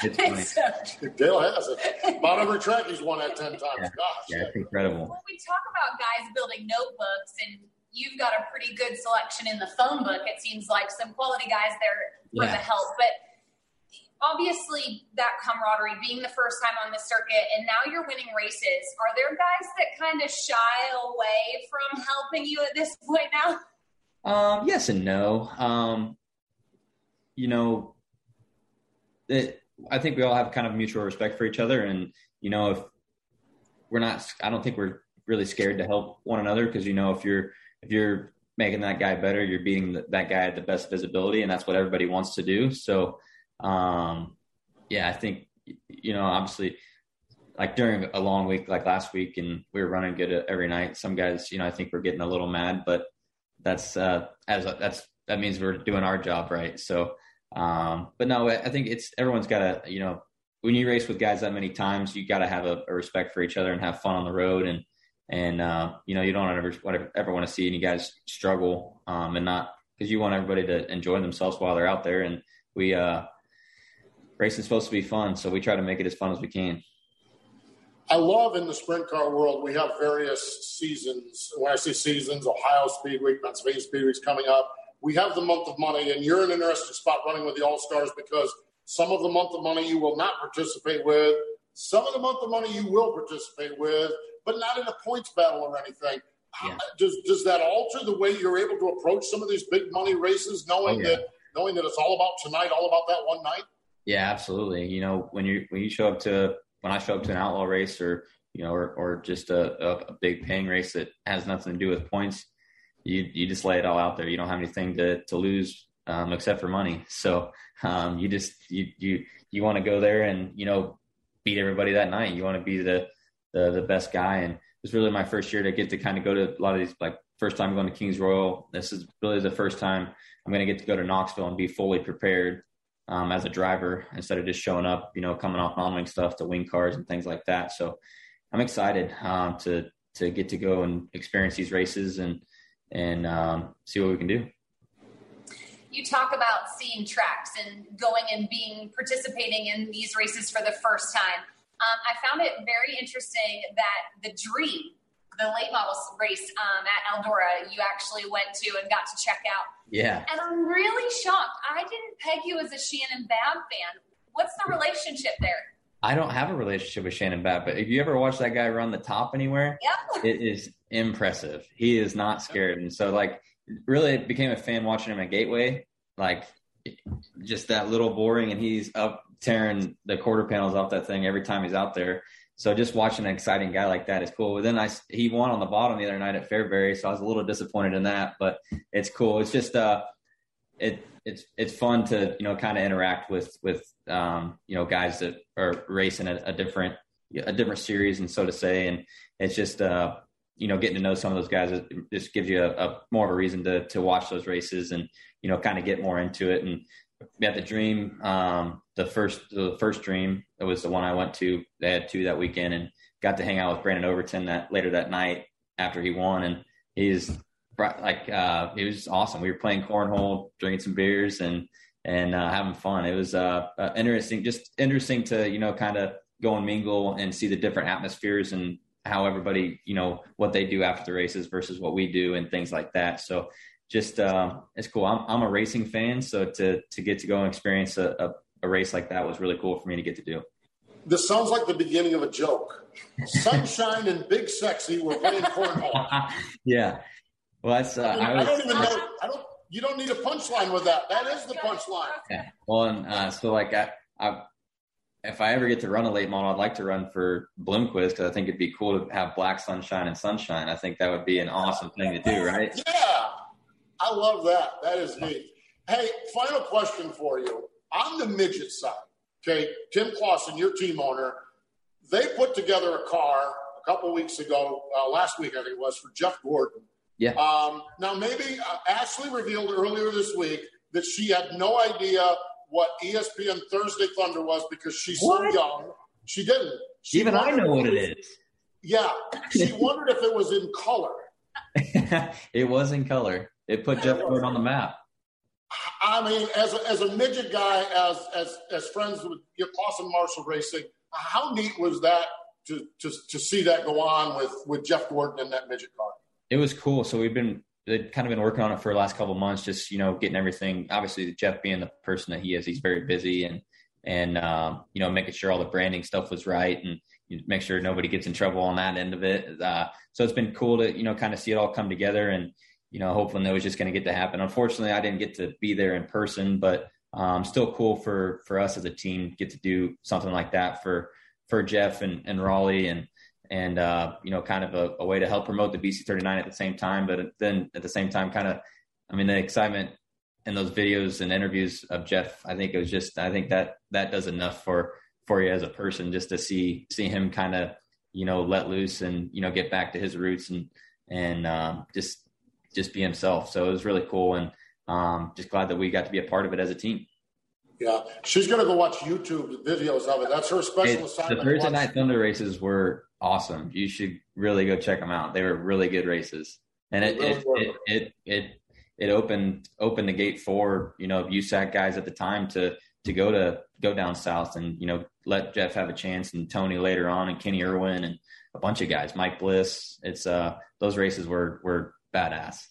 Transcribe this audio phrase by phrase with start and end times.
[0.02, 1.12] it's funny.
[1.16, 1.78] Dale has it.
[2.18, 3.62] About every track he's won at ten times.
[3.62, 3.88] Yeah.
[3.96, 5.00] Gosh, yeah, it's incredible.
[5.00, 7.60] When we talk about guys building notebooks and
[7.92, 10.22] you've got a pretty good selection in the phone book.
[10.26, 12.52] It seems like some quality guys there for yeah.
[12.52, 13.10] the help, but
[14.20, 18.82] obviously that camaraderie being the first time on the circuit and now you're winning races
[18.98, 23.60] are there guys that kind of shy away from helping you at this point now
[24.24, 26.16] um, yes and no um,
[27.38, 27.94] you know
[29.28, 32.50] it, i think we all have kind of mutual respect for each other and you
[32.50, 32.78] know if
[33.90, 37.10] we're not i don't think we're really scared to help one another because you know
[37.12, 40.90] if you're if you're making that guy better, you're beating that guy at the best
[40.90, 42.72] visibility, and that's what everybody wants to do.
[42.72, 43.20] So,
[43.60, 44.36] um,
[44.90, 45.46] yeah, I think
[45.88, 46.76] you know, obviously,
[47.58, 50.96] like during a long week like last week, and we were running good every night.
[50.96, 53.06] Some guys, you know, I think we're getting a little mad, but
[53.62, 56.78] that's uh, as that's that means we're doing our job right.
[56.80, 57.14] So,
[57.54, 60.22] um, but no, I think it's everyone's got to, you know,
[60.60, 63.32] when you race with guys that many times, you got to have a, a respect
[63.32, 64.66] for each other and have fun on the road.
[64.66, 64.82] And
[65.30, 69.36] and uh, you know you don't ever ever want to see any guys struggle um,
[69.36, 72.22] and not because you want everybody to enjoy themselves while they're out there.
[72.22, 72.42] And
[72.74, 73.22] we uh
[74.38, 76.48] racing's supposed to be fun so we try to make it as fun as we
[76.48, 76.82] can.
[78.10, 81.50] I love in the sprint car world we have various seasons.
[81.56, 84.70] When i say seasons ohio speed week pennsylvania speed week's coming up
[85.02, 87.64] we have the month of money and you're in an interesting spot running with the
[87.64, 88.52] all stars because
[88.84, 91.36] some of the month of money you will not participate with
[91.74, 94.10] some of the month of money you will participate with
[94.44, 96.20] but not in a points battle or anything.
[96.64, 96.76] Yeah.
[96.98, 100.14] Does does that alter the way you're able to approach some of these big money
[100.14, 101.16] races, knowing oh, yeah.
[101.16, 103.64] that knowing that it's all about tonight, all about that one night?
[104.06, 104.86] Yeah, absolutely.
[104.86, 107.36] You know, when you when you show up to when I show up to an
[107.36, 111.10] outlaw race or you know, or, or just a, a, a big paying race that
[111.26, 112.46] has nothing to do with points,
[113.08, 114.28] you you just lay it all out there.
[114.28, 117.04] You don't have anything to to lose um, except for money.
[117.08, 120.98] So um, you just you you you want to go there and you know
[121.44, 122.34] beat everybody that night.
[122.34, 123.08] You want to be the
[123.54, 124.38] the the best guy.
[124.38, 126.60] And it was really my first year to get to kind of go to a
[126.60, 128.68] lot of these like first time going to Kings Royal.
[128.72, 130.08] This is really the first time
[130.46, 132.62] I'm going to get to go to Knoxville and be fully prepared
[133.08, 136.36] um, as a driver instead of just showing up, you know, coming off non-wing stuff
[136.36, 137.72] to wing cars and things like that.
[137.72, 137.98] So
[138.52, 142.40] I'm excited um, to to get to go and experience these races and
[142.92, 144.46] and um, see what we can do.
[145.90, 150.72] You talk about seeing tracks and going and being participating in these races for the
[150.72, 151.42] first time.
[151.80, 154.92] Um, I found it very interesting that the Dream,
[155.38, 159.40] the late models race um, at Eldora, you actually went to and got to check
[159.46, 159.64] out.
[159.88, 160.24] Yeah.
[160.30, 161.56] And I'm really shocked.
[161.68, 164.02] I didn't peg you as a Shannon Babb fan.
[164.32, 165.77] What's the relationship there?
[166.02, 168.68] I don't have a relationship with Shannon Babb, but if you ever watch that guy
[168.68, 170.24] run the top anywhere, yep.
[170.24, 171.66] it is impressive.
[171.74, 172.78] He is not scared.
[172.78, 173.42] And so, like,
[173.86, 175.86] really became a fan watching him at Gateway.
[176.16, 176.44] Like,
[177.42, 181.42] just that little boring, and he's up tearing the quarter panels off that thing every
[181.42, 182.22] time he's out there.
[182.56, 184.56] So just watching an exciting guy like that is cool.
[184.56, 187.12] But then I he won on the bottom the other night at Fairbury, so I
[187.12, 188.58] was a little disappointed in that, but
[188.92, 189.38] it's cool.
[189.40, 190.02] It's just uh,
[190.78, 194.84] it it's it's fun to you know kind of interact with with um you know
[194.84, 196.94] guys that are racing a, a different
[197.44, 199.04] a different series and so to say, and
[199.38, 200.16] it's just uh
[200.56, 203.00] you know getting to know some of those guys it just gives you a, a
[203.10, 205.08] more of a reason to to watch those races and
[205.42, 206.80] you know kind of get more into it and
[207.42, 211.34] at the dream um the first the first dream it was the one I went
[211.34, 211.64] to.
[211.80, 212.90] They had two that weekend and
[213.22, 215.44] got to hang out with Brandon Overton that later that night
[215.78, 217.30] after he won, and he's
[217.78, 219.40] like uh, it was awesome.
[219.40, 221.68] We were playing cornhole, drinking some beers, and
[222.04, 223.04] and uh, having fun.
[223.04, 227.14] It was uh, uh, interesting, just interesting to you know kind of go and mingle
[227.14, 231.16] and see the different atmospheres and how everybody you know what they do after the
[231.16, 233.20] races versus what we do and things like that.
[233.20, 233.50] So
[233.88, 235.06] just uh, it's cool.
[235.06, 238.32] I'm I'm a racing fan, so to to get to go and experience a, a
[238.62, 240.42] a race like that was really cool for me to get to do.
[241.06, 242.86] This sounds like the beginning of a joke.
[243.26, 246.30] Sunshine and Big Sexy were playing cornhole.
[246.64, 246.98] yeah.
[247.68, 247.98] Well, that's.
[247.98, 249.06] Uh, I, I, was, I don't even know.
[249.20, 249.42] I don't.
[249.68, 251.02] You don't need a punchline with that.
[251.10, 252.08] That is the punchline.
[252.30, 252.48] Yeah.
[252.66, 254.44] Well, and uh, so like I, I,
[255.22, 258.10] if I ever get to run a late model, I'd like to run for Bloomquist
[258.10, 260.70] because I think it'd be cool to have black sunshine and sunshine.
[260.70, 262.72] I think that would be an awesome thing to do, right?
[262.86, 263.26] Yeah,
[264.00, 264.70] I love that.
[264.82, 265.50] That is neat.
[265.90, 268.92] Hey, final question for you on the midget side.
[269.46, 271.34] Okay, Tim Clauson, your team owner,
[272.10, 275.78] they put together a car a couple weeks ago, uh, last week I think it
[275.78, 276.80] was, for Jeff Gordon.
[277.18, 277.32] Yeah.
[277.32, 280.60] Um, now, maybe uh, Ashley revealed earlier this week
[280.92, 282.24] that she had no idea
[282.68, 285.52] what ESPN Thursday Thunder was because she's What?
[285.52, 285.90] so young.
[286.26, 286.74] She didn't.
[287.02, 288.26] She Even I know what it is.
[288.82, 289.08] Yeah,
[289.50, 291.10] she wondered if it was in color.
[292.52, 293.50] it was in color.
[293.66, 294.94] It put Jeff Gordon on the map.
[296.02, 300.10] I mean, as a, as a midget guy, as as as friends with your Clauson
[300.10, 302.26] Marshall Racing, how neat was that
[302.68, 306.10] to, to to see that go on with with Jeff Gordon in that midget car?
[306.50, 307.04] It was cool.
[307.04, 309.64] So we've been they'd kind of been working on it for the last couple months,
[309.64, 310.86] just you know, getting everything.
[310.90, 313.62] Obviously, Jeff being the person that he is, he's very busy and
[314.04, 317.00] and um, you know, making sure all the branding stuff was right and
[317.46, 319.60] make sure nobody gets in trouble on that end of it.
[319.60, 322.30] Uh, so it's been cool to you know kind of see it all come together
[322.30, 322.52] and
[322.90, 324.40] you know, hoping that was just going to get to happen.
[324.40, 328.58] Unfortunately, I didn't get to be there in person, but um, still cool for for
[328.58, 331.10] us as a team get to do something like that for
[331.48, 333.08] for Jeff and, and Raleigh and
[333.50, 336.46] and uh, you know, kind of a, a way to help promote the BC39 at
[336.46, 337.06] the same time.
[337.06, 338.60] But then at the same time, kind of,
[339.10, 339.90] I mean, the excitement
[340.46, 343.76] in those videos and interviews of Jeff, I think it was just, I think that
[343.90, 344.94] that does enough for
[345.26, 347.72] for you as a person just to see see him kind of
[348.14, 350.70] you know let loose and you know get back to his roots and
[351.10, 352.28] and um, just
[352.74, 353.50] just be himself.
[353.50, 354.52] So it was really cool and
[354.88, 357.06] um, just glad that we got to be a part of it as a team.
[357.80, 360.28] Yeah, she's going to go watch YouTube videos of it.
[360.30, 361.42] That's her special It- the assignment.
[361.42, 363.70] Thursday Watch- night Thunder races were awesome.
[363.72, 365.34] You should really go check them out.
[365.34, 366.58] They were really good races,
[366.90, 368.44] and it it it, it it
[368.98, 373.12] it opened opened the gate for you know USAC guys at the time to to
[373.12, 376.78] go to go down south and you know let Jeff have a chance and Tony
[376.78, 378.18] later on and Kenny Irwin and
[378.54, 379.98] a bunch of guys, Mike Bliss.
[380.02, 382.66] It's uh those races were were badass.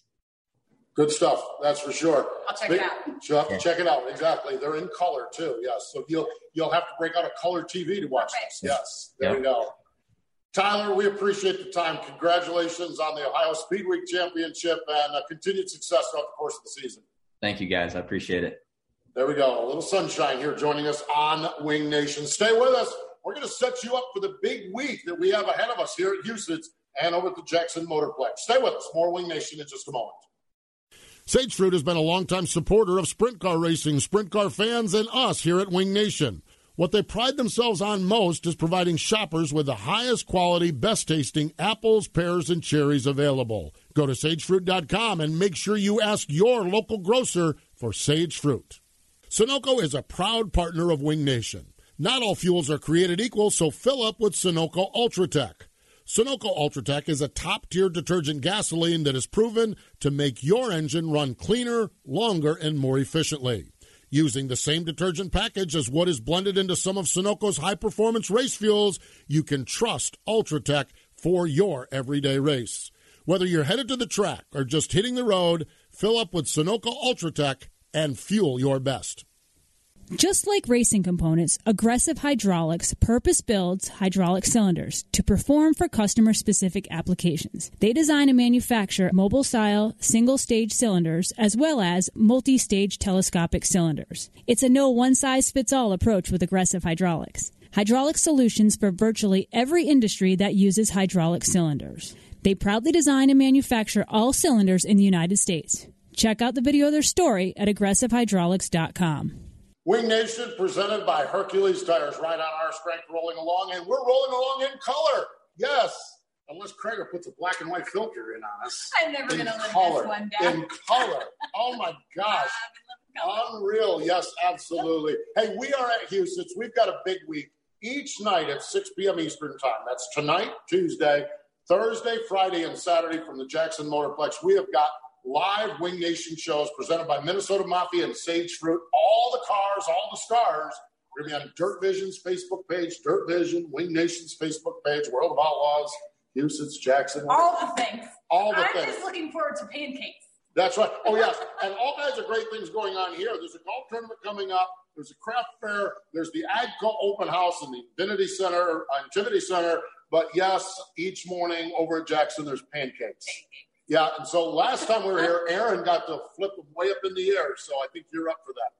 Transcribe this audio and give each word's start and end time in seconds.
Good 0.98 1.12
stuff. 1.12 1.40
That's 1.62 1.78
for 1.78 1.92
sure. 1.92 2.26
I'll 2.48 2.56
check 2.56 2.70
Big- 2.70 2.80
it 2.80 2.84
out. 2.84 3.22
You'll 3.28 3.38
have 3.38 3.48
to 3.50 3.58
check 3.58 3.78
it 3.78 3.86
out. 3.86 4.10
Exactly. 4.10 4.56
They're 4.56 4.74
in 4.74 4.88
color 4.98 5.28
too. 5.32 5.60
Yes. 5.62 5.90
So 5.94 6.04
you'll 6.08 6.26
you'll 6.54 6.72
have 6.72 6.82
to 6.82 6.88
break 6.98 7.14
out 7.14 7.24
a 7.24 7.30
color 7.40 7.62
TV 7.62 8.00
to 8.00 8.06
watch 8.06 8.32
this. 8.44 8.58
Yes. 8.64 9.14
There 9.20 9.30
Yep. 9.30 9.38
you 9.38 9.44
go. 9.44 9.74
Tyler, 10.52 10.92
we 10.96 11.06
appreciate 11.06 11.64
the 11.64 11.70
time. 11.70 11.98
Congratulations 12.04 12.98
on 12.98 13.14
the 13.14 13.28
Ohio 13.28 13.52
Speed 13.52 13.86
Week 13.88 14.06
Championship 14.08 14.80
and 14.88 15.14
uh, 15.14 15.20
continued 15.28 15.70
success 15.70 16.04
throughout 16.10 16.22
the 16.22 16.36
course 16.36 16.56
of 16.56 16.64
the 16.64 16.70
season. 16.70 17.04
Thank 17.40 17.60
you 17.60 17.68
guys. 17.68 17.94
I 17.94 18.00
appreciate 18.00 18.42
it. 18.42 18.58
There 19.14 19.28
we 19.28 19.34
go. 19.34 19.64
A 19.64 19.66
little 19.66 19.80
sunshine 19.82 20.38
here 20.38 20.56
joining 20.56 20.88
us 20.88 21.04
on 21.14 21.48
Winged 21.64 21.90
Nation. 21.90 22.26
Stay 22.26 22.50
with 22.58 22.70
us. 22.74 22.92
We're 23.24 23.34
going 23.34 23.46
to 23.46 23.52
set 23.52 23.84
you 23.84 23.94
up 23.94 24.10
for 24.12 24.18
the 24.18 24.36
big 24.42 24.74
week 24.74 25.02
that 25.06 25.14
we 25.14 25.30
have 25.30 25.46
ahead 25.46 25.70
of 25.70 25.78
us 25.78 25.94
here 25.94 26.12
at 26.18 26.24
Huset's 26.28 26.70
and 27.00 27.14
over 27.14 27.28
at 27.28 27.36
the 27.36 27.42
Jackson 27.44 27.86
Motorplex. 27.86 28.38
Stay 28.38 28.58
with 28.58 28.74
us. 28.74 28.88
More 28.94 29.12
Winged 29.12 29.28
Nation 29.28 29.60
in 29.60 29.66
just 29.68 29.86
a 29.86 29.92
moment. 29.92 30.14
Sage 31.28 31.54
Fruit 31.54 31.74
has 31.74 31.82
been 31.82 31.98
a 31.98 32.00
longtime 32.00 32.46
supporter 32.46 32.96
of 32.96 33.06
sprint 33.06 33.38
car 33.38 33.58
racing, 33.58 34.00
sprint 34.00 34.30
car 34.30 34.48
fans, 34.48 34.94
and 34.94 35.06
us 35.12 35.42
here 35.42 35.60
at 35.60 35.68
Winged 35.68 35.92
Nation. 35.92 36.40
What 36.74 36.90
they 36.90 37.02
pride 37.02 37.36
themselves 37.36 37.82
on 37.82 38.04
most 38.04 38.46
is 38.46 38.54
providing 38.54 38.96
shoppers 38.96 39.52
with 39.52 39.66
the 39.66 39.74
highest 39.74 40.24
quality, 40.24 40.70
best 40.70 41.06
tasting 41.06 41.52
apples, 41.58 42.08
pears, 42.08 42.48
and 42.48 42.62
cherries 42.62 43.04
available. 43.04 43.74
Go 43.92 44.06
to 44.06 44.14
sagefruit.com 44.14 45.20
and 45.20 45.38
make 45.38 45.54
sure 45.54 45.76
you 45.76 46.00
ask 46.00 46.28
your 46.30 46.64
local 46.64 46.96
grocer 46.96 47.56
for 47.74 47.92
Sage 47.92 48.38
Fruit. 48.38 48.80
Sunoco 49.28 49.82
is 49.82 49.92
a 49.92 50.00
proud 50.00 50.54
partner 50.54 50.90
of 50.90 51.02
Winged 51.02 51.26
Nation. 51.26 51.74
Not 51.98 52.22
all 52.22 52.36
fuels 52.36 52.70
are 52.70 52.78
created 52.78 53.20
equal, 53.20 53.50
so 53.50 53.70
fill 53.70 54.02
up 54.02 54.18
with 54.18 54.32
Sunoco 54.32 54.90
Ultratech. 54.94 55.67
Sunoco 56.08 56.56
Ultratech 56.56 57.06
is 57.06 57.20
a 57.20 57.28
top 57.28 57.68
tier 57.68 57.90
detergent 57.90 58.40
gasoline 58.40 59.02
that 59.02 59.14
is 59.14 59.26
proven 59.26 59.76
to 60.00 60.10
make 60.10 60.42
your 60.42 60.72
engine 60.72 61.10
run 61.10 61.34
cleaner, 61.34 61.90
longer, 62.06 62.54
and 62.54 62.78
more 62.78 62.98
efficiently. 62.98 63.66
Using 64.08 64.48
the 64.48 64.56
same 64.56 64.84
detergent 64.84 65.32
package 65.32 65.76
as 65.76 65.90
what 65.90 66.08
is 66.08 66.18
blended 66.18 66.56
into 66.56 66.76
some 66.76 66.96
of 66.96 67.04
Sunoco's 67.04 67.58
high 67.58 67.74
performance 67.74 68.30
race 68.30 68.54
fuels, 68.54 68.98
you 69.26 69.42
can 69.42 69.66
trust 69.66 70.16
Ultratech 70.26 70.86
for 71.14 71.46
your 71.46 71.86
everyday 71.92 72.38
race. 72.38 72.90
Whether 73.26 73.44
you're 73.44 73.64
headed 73.64 73.88
to 73.88 73.96
the 73.96 74.06
track 74.06 74.46
or 74.54 74.64
just 74.64 74.92
hitting 74.92 75.14
the 75.14 75.24
road, 75.24 75.66
fill 75.90 76.16
up 76.16 76.32
with 76.32 76.46
Sunoco 76.46 76.90
Ultratech 77.04 77.68
and 77.92 78.18
fuel 78.18 78.58
your 78.58 78.80
best. 78.80 79.26
Just 80.16 80.46
like 80.46 80.68
racing 80.68 81.02
components, 81.02 81.58
Aggressive 81.66 82.18
Hydraulics 82.18 82.94
purpose 82.94 83.42
builds 83.42 83.88
hydraulic 83.88 84.46
cylinders 84.46 85.04
to 85.12 85.22
perform 85.22 85.74
for 85.74 85.86
customer 85.86 86.32
specific 86.32 86.88
applications. 86.90 87.70
They 87.80 87.92
design 87.92 88.30
and 88.30 88.36
manufacture 88.36 89.10
mobile 89.12 89.44
style 89.44 89.94
single 90.00 90.38
stage 90.38 90.72
cylinders 90.72 91.30
as 91.36 91.58
well 91.58 91.82
as 91.82 92.08
multi 92.14 92.56
stage 92.56 92.98
telescopic 92.98 93.66
cylinders. 93.66 94.30
It's 94.46 94.62
a 94.62 94.70
no 94.70 94.88
one 94.88 95.14
size 95.14 95.50
fits 95.50 95.74
all 95.74 95.92
approach 95.92 96.30
with 96.30 96.42
Aggressive 96.42 96.84
Hydraulics. 96.84 97.52
Hydraulic 97.74 98.16
solutions 98.16 98.76
for 98.76 98.90
virtually 98.90 99.46
every 99.52 99.84
industry 99.84 100.34
that 100.36 100.54
uses 100.54 100.90
hydraulic 100.90 101.44
cylinders. 101.44 102.16
They 102.44 102.54
proudly 102.54 102.92
design 102.92 103.28
and 103.28 103.38
manufacture 103.38 104.06
all 104.08 104.32
cylinders 104.32 104.86
in 104.86 104.96
the 104.96 105.04
United 105.04 105.38
States. 105.38 105.86
Check 106.16 106.40
out 106.40 106.54
the 106.54 106.62
video 106.62 106.86
of 106.86 106.92
their 106.92 107.02
story 107.02 107.52
at 107.58 107.68
aggressivehydraulics.com. 107.68 109.47
Winged 109.88 110.10
Nation 110.10 110.52
presented 110.58 111.06
by 111.06 111.24
Hercules 111.24 111.82
Tires. 111.82 112.16
Right 112.22 112.38
on 112.38 112.46
our 112.62 112.72
strength, 112.72 113.04
rolling 113.10 113.38
along, 113.38 113.72
and 113.72 113.86
we're 113.86 114.06
rolling 114.06 114.32
along 114.32 114.68
in 114.70 114.78
color. 114.80 115.24
Yes, 115.56 115.98
unless 116.50 116.74
Krager 116.74 117.10
puts 117.10 117.26
a 117.26 117.30
black 117.38 117.62
and 117.62 117.70
white 117.70 117.88
filter 117.88 118.34
in 118.36 118.42
on 118.44 118.66
us. 118.66 118.90
I'm 119.02 119.12
never 119.12 119.28
going 119.28 119.46
to 119.46 119.52
live 119.52 119.62
this 119.62 120.06
one 120.06 120.30
down. 120.38 120.52
In 120.56 120.66
color. 120.86 121.22
Oh 121.54 121.74
my 121.78 121.94
gosh. 122.16 122.50
Unreal. 123.24 124.02
Yes, 124.02 124.30
absolutely. 124.46 125.14
Hey, 125.34 125.56
we 125.58 125.72
are 125.72 125.90
at 125.90 126.10
Huset's. 126.10 126.54
We've 126.54 126.74
got 126.74 126.88
a 126.90 126.98
big 127.06 127.20
week 127.26 127.48
each 127.82 128.20
night 128.20 128.50
at 128.50 128.62
6 128.62 128.90
p.m. 128.98 129.18
Eastern 129.18 129.56
Time. 129.56 129.86
That's 129.88 130.06
tonight, 130.14 130.50
Tuesday, 130.68 131.24
Thursday, 131.66 132.18
Friday, 132.28 132.64
and 132.64 132.76
Saturday 132.76 133.24
from 133.24 133.38
the 133.38 133.46
Jackson 133.46 133.86
Motorplex. 133.86 134.44
We 134.44 134.54
have 134.56 134.70
got 134.70 134.90
live 135.28 135.78
Winged 135.80 136.00
Nation 136.00 136.36
shows 136.36 136.68
presented 136.76 137.06
by 137.06 137.20
Minnesota 137.20 137.66
Mafia 137.66 138.04
and 138.04 138.16
Sage 138.16 138.56
Fruit. 138.56 138.80
All 138.94 139.30
the 139.32 139.44
cars, 139.46 139.84
all 139.88 140.08
the 140.10 140.16
stars. 140.16 140.74
We're 141.16 141.28
going 141.28 141.40
to 141.40 141.46
be 141.46 141.48
on 141.48 141.52
Dirt 141.56 141.82
Vision's 141.82 142.20
Facebook 142.24 142.68
page, 142.70 142.94
Dirt 143.04 143.28
Vision, 143.28 143.66
Winged 143.70 143.92
Nation's 143.92 144.36
Facebook 144.40 144.76
page, 144.86 145.04
World 145.12 145.32
of 145.32 145.38
Outlaws, 145.38 145.92
Huset's 146.36 146.78
Jackson. 146.78 147.26
All 147.28 147.58
the 147.60 147.82
things. 147.82 148.06
All 148.30 148.52
the 148.52 148.60
I'm 148.60 148.72
things. 148.72 148.86
just 148.86 149.04
looking 149.04 149.32
forward 149.32 149.56
to 149.56 149.66
pancakes. 149.66 150.26
That's 150.54 150.76
right. 150.78 150.90
Oh, 151.06 151.16
yes. 151.16 151.36
And 151.62 151.74
all 151.74 151.94
kinds 151.96 152.18
of 152.18 152.26
great 152.26 152.46
things 152.50 152.70
going 152.70 152.94
on 152.96 153.14
here. 153.14 153.30
There's 153.38 153.54
a 153.54 153.64
golf 153.64 153.84
tournament 153.90 154.18
coming 154.24 154.50
up. 154.50 154.70
There's 154.96 155.10
a 155.10 155.14
craft 155.20 155.48
fair. 155.60 155.92
There's 156.12 156.30
the 156.32 156.44
AGCO 156.56 156.92
open 157.00 157.28
house 157.28 157.62
in 157.62 157.70
the 157.70 157.82
Infinity 157.98 158.26
Center, 158.26 158.80
uh, 158.82 159.04
Infinity 159.04 159.40
Center. 159.40 159.80
But 160.10 160.28
yes, 160.34 160.80
each 160.96 161.26
morning 161.26 161.72
over 161.78 162.00
at 162.00 162.08
Jackson, 162.08 162.44
there's 162.44 162.62
pancakes. 162.72 163.26
Yeah, 163.88 164.08
and 164.18 164.28
so 164.28 164.50
last 164.50 164.86
time 164.86 165.04
we 165.06 165.12
were 165.12 165.22
here, 165.22 165.46
Aaron 165.48 165.82
got 165.82 166.06
to 166.08 166.18
flip 166.36 166.54
them 166.56 166.66
way 166.76 166.90
up 166.90 166.98
in 167.04 167.14
the 167.14 167.30
air. 167.30 167.54
So 167.56 167.74
I 167.76 167.86
think 167.92 168.06
you're 168.12 168.28
up 168.28 168.38
for 168.46 168.52
that. 168.52 168.72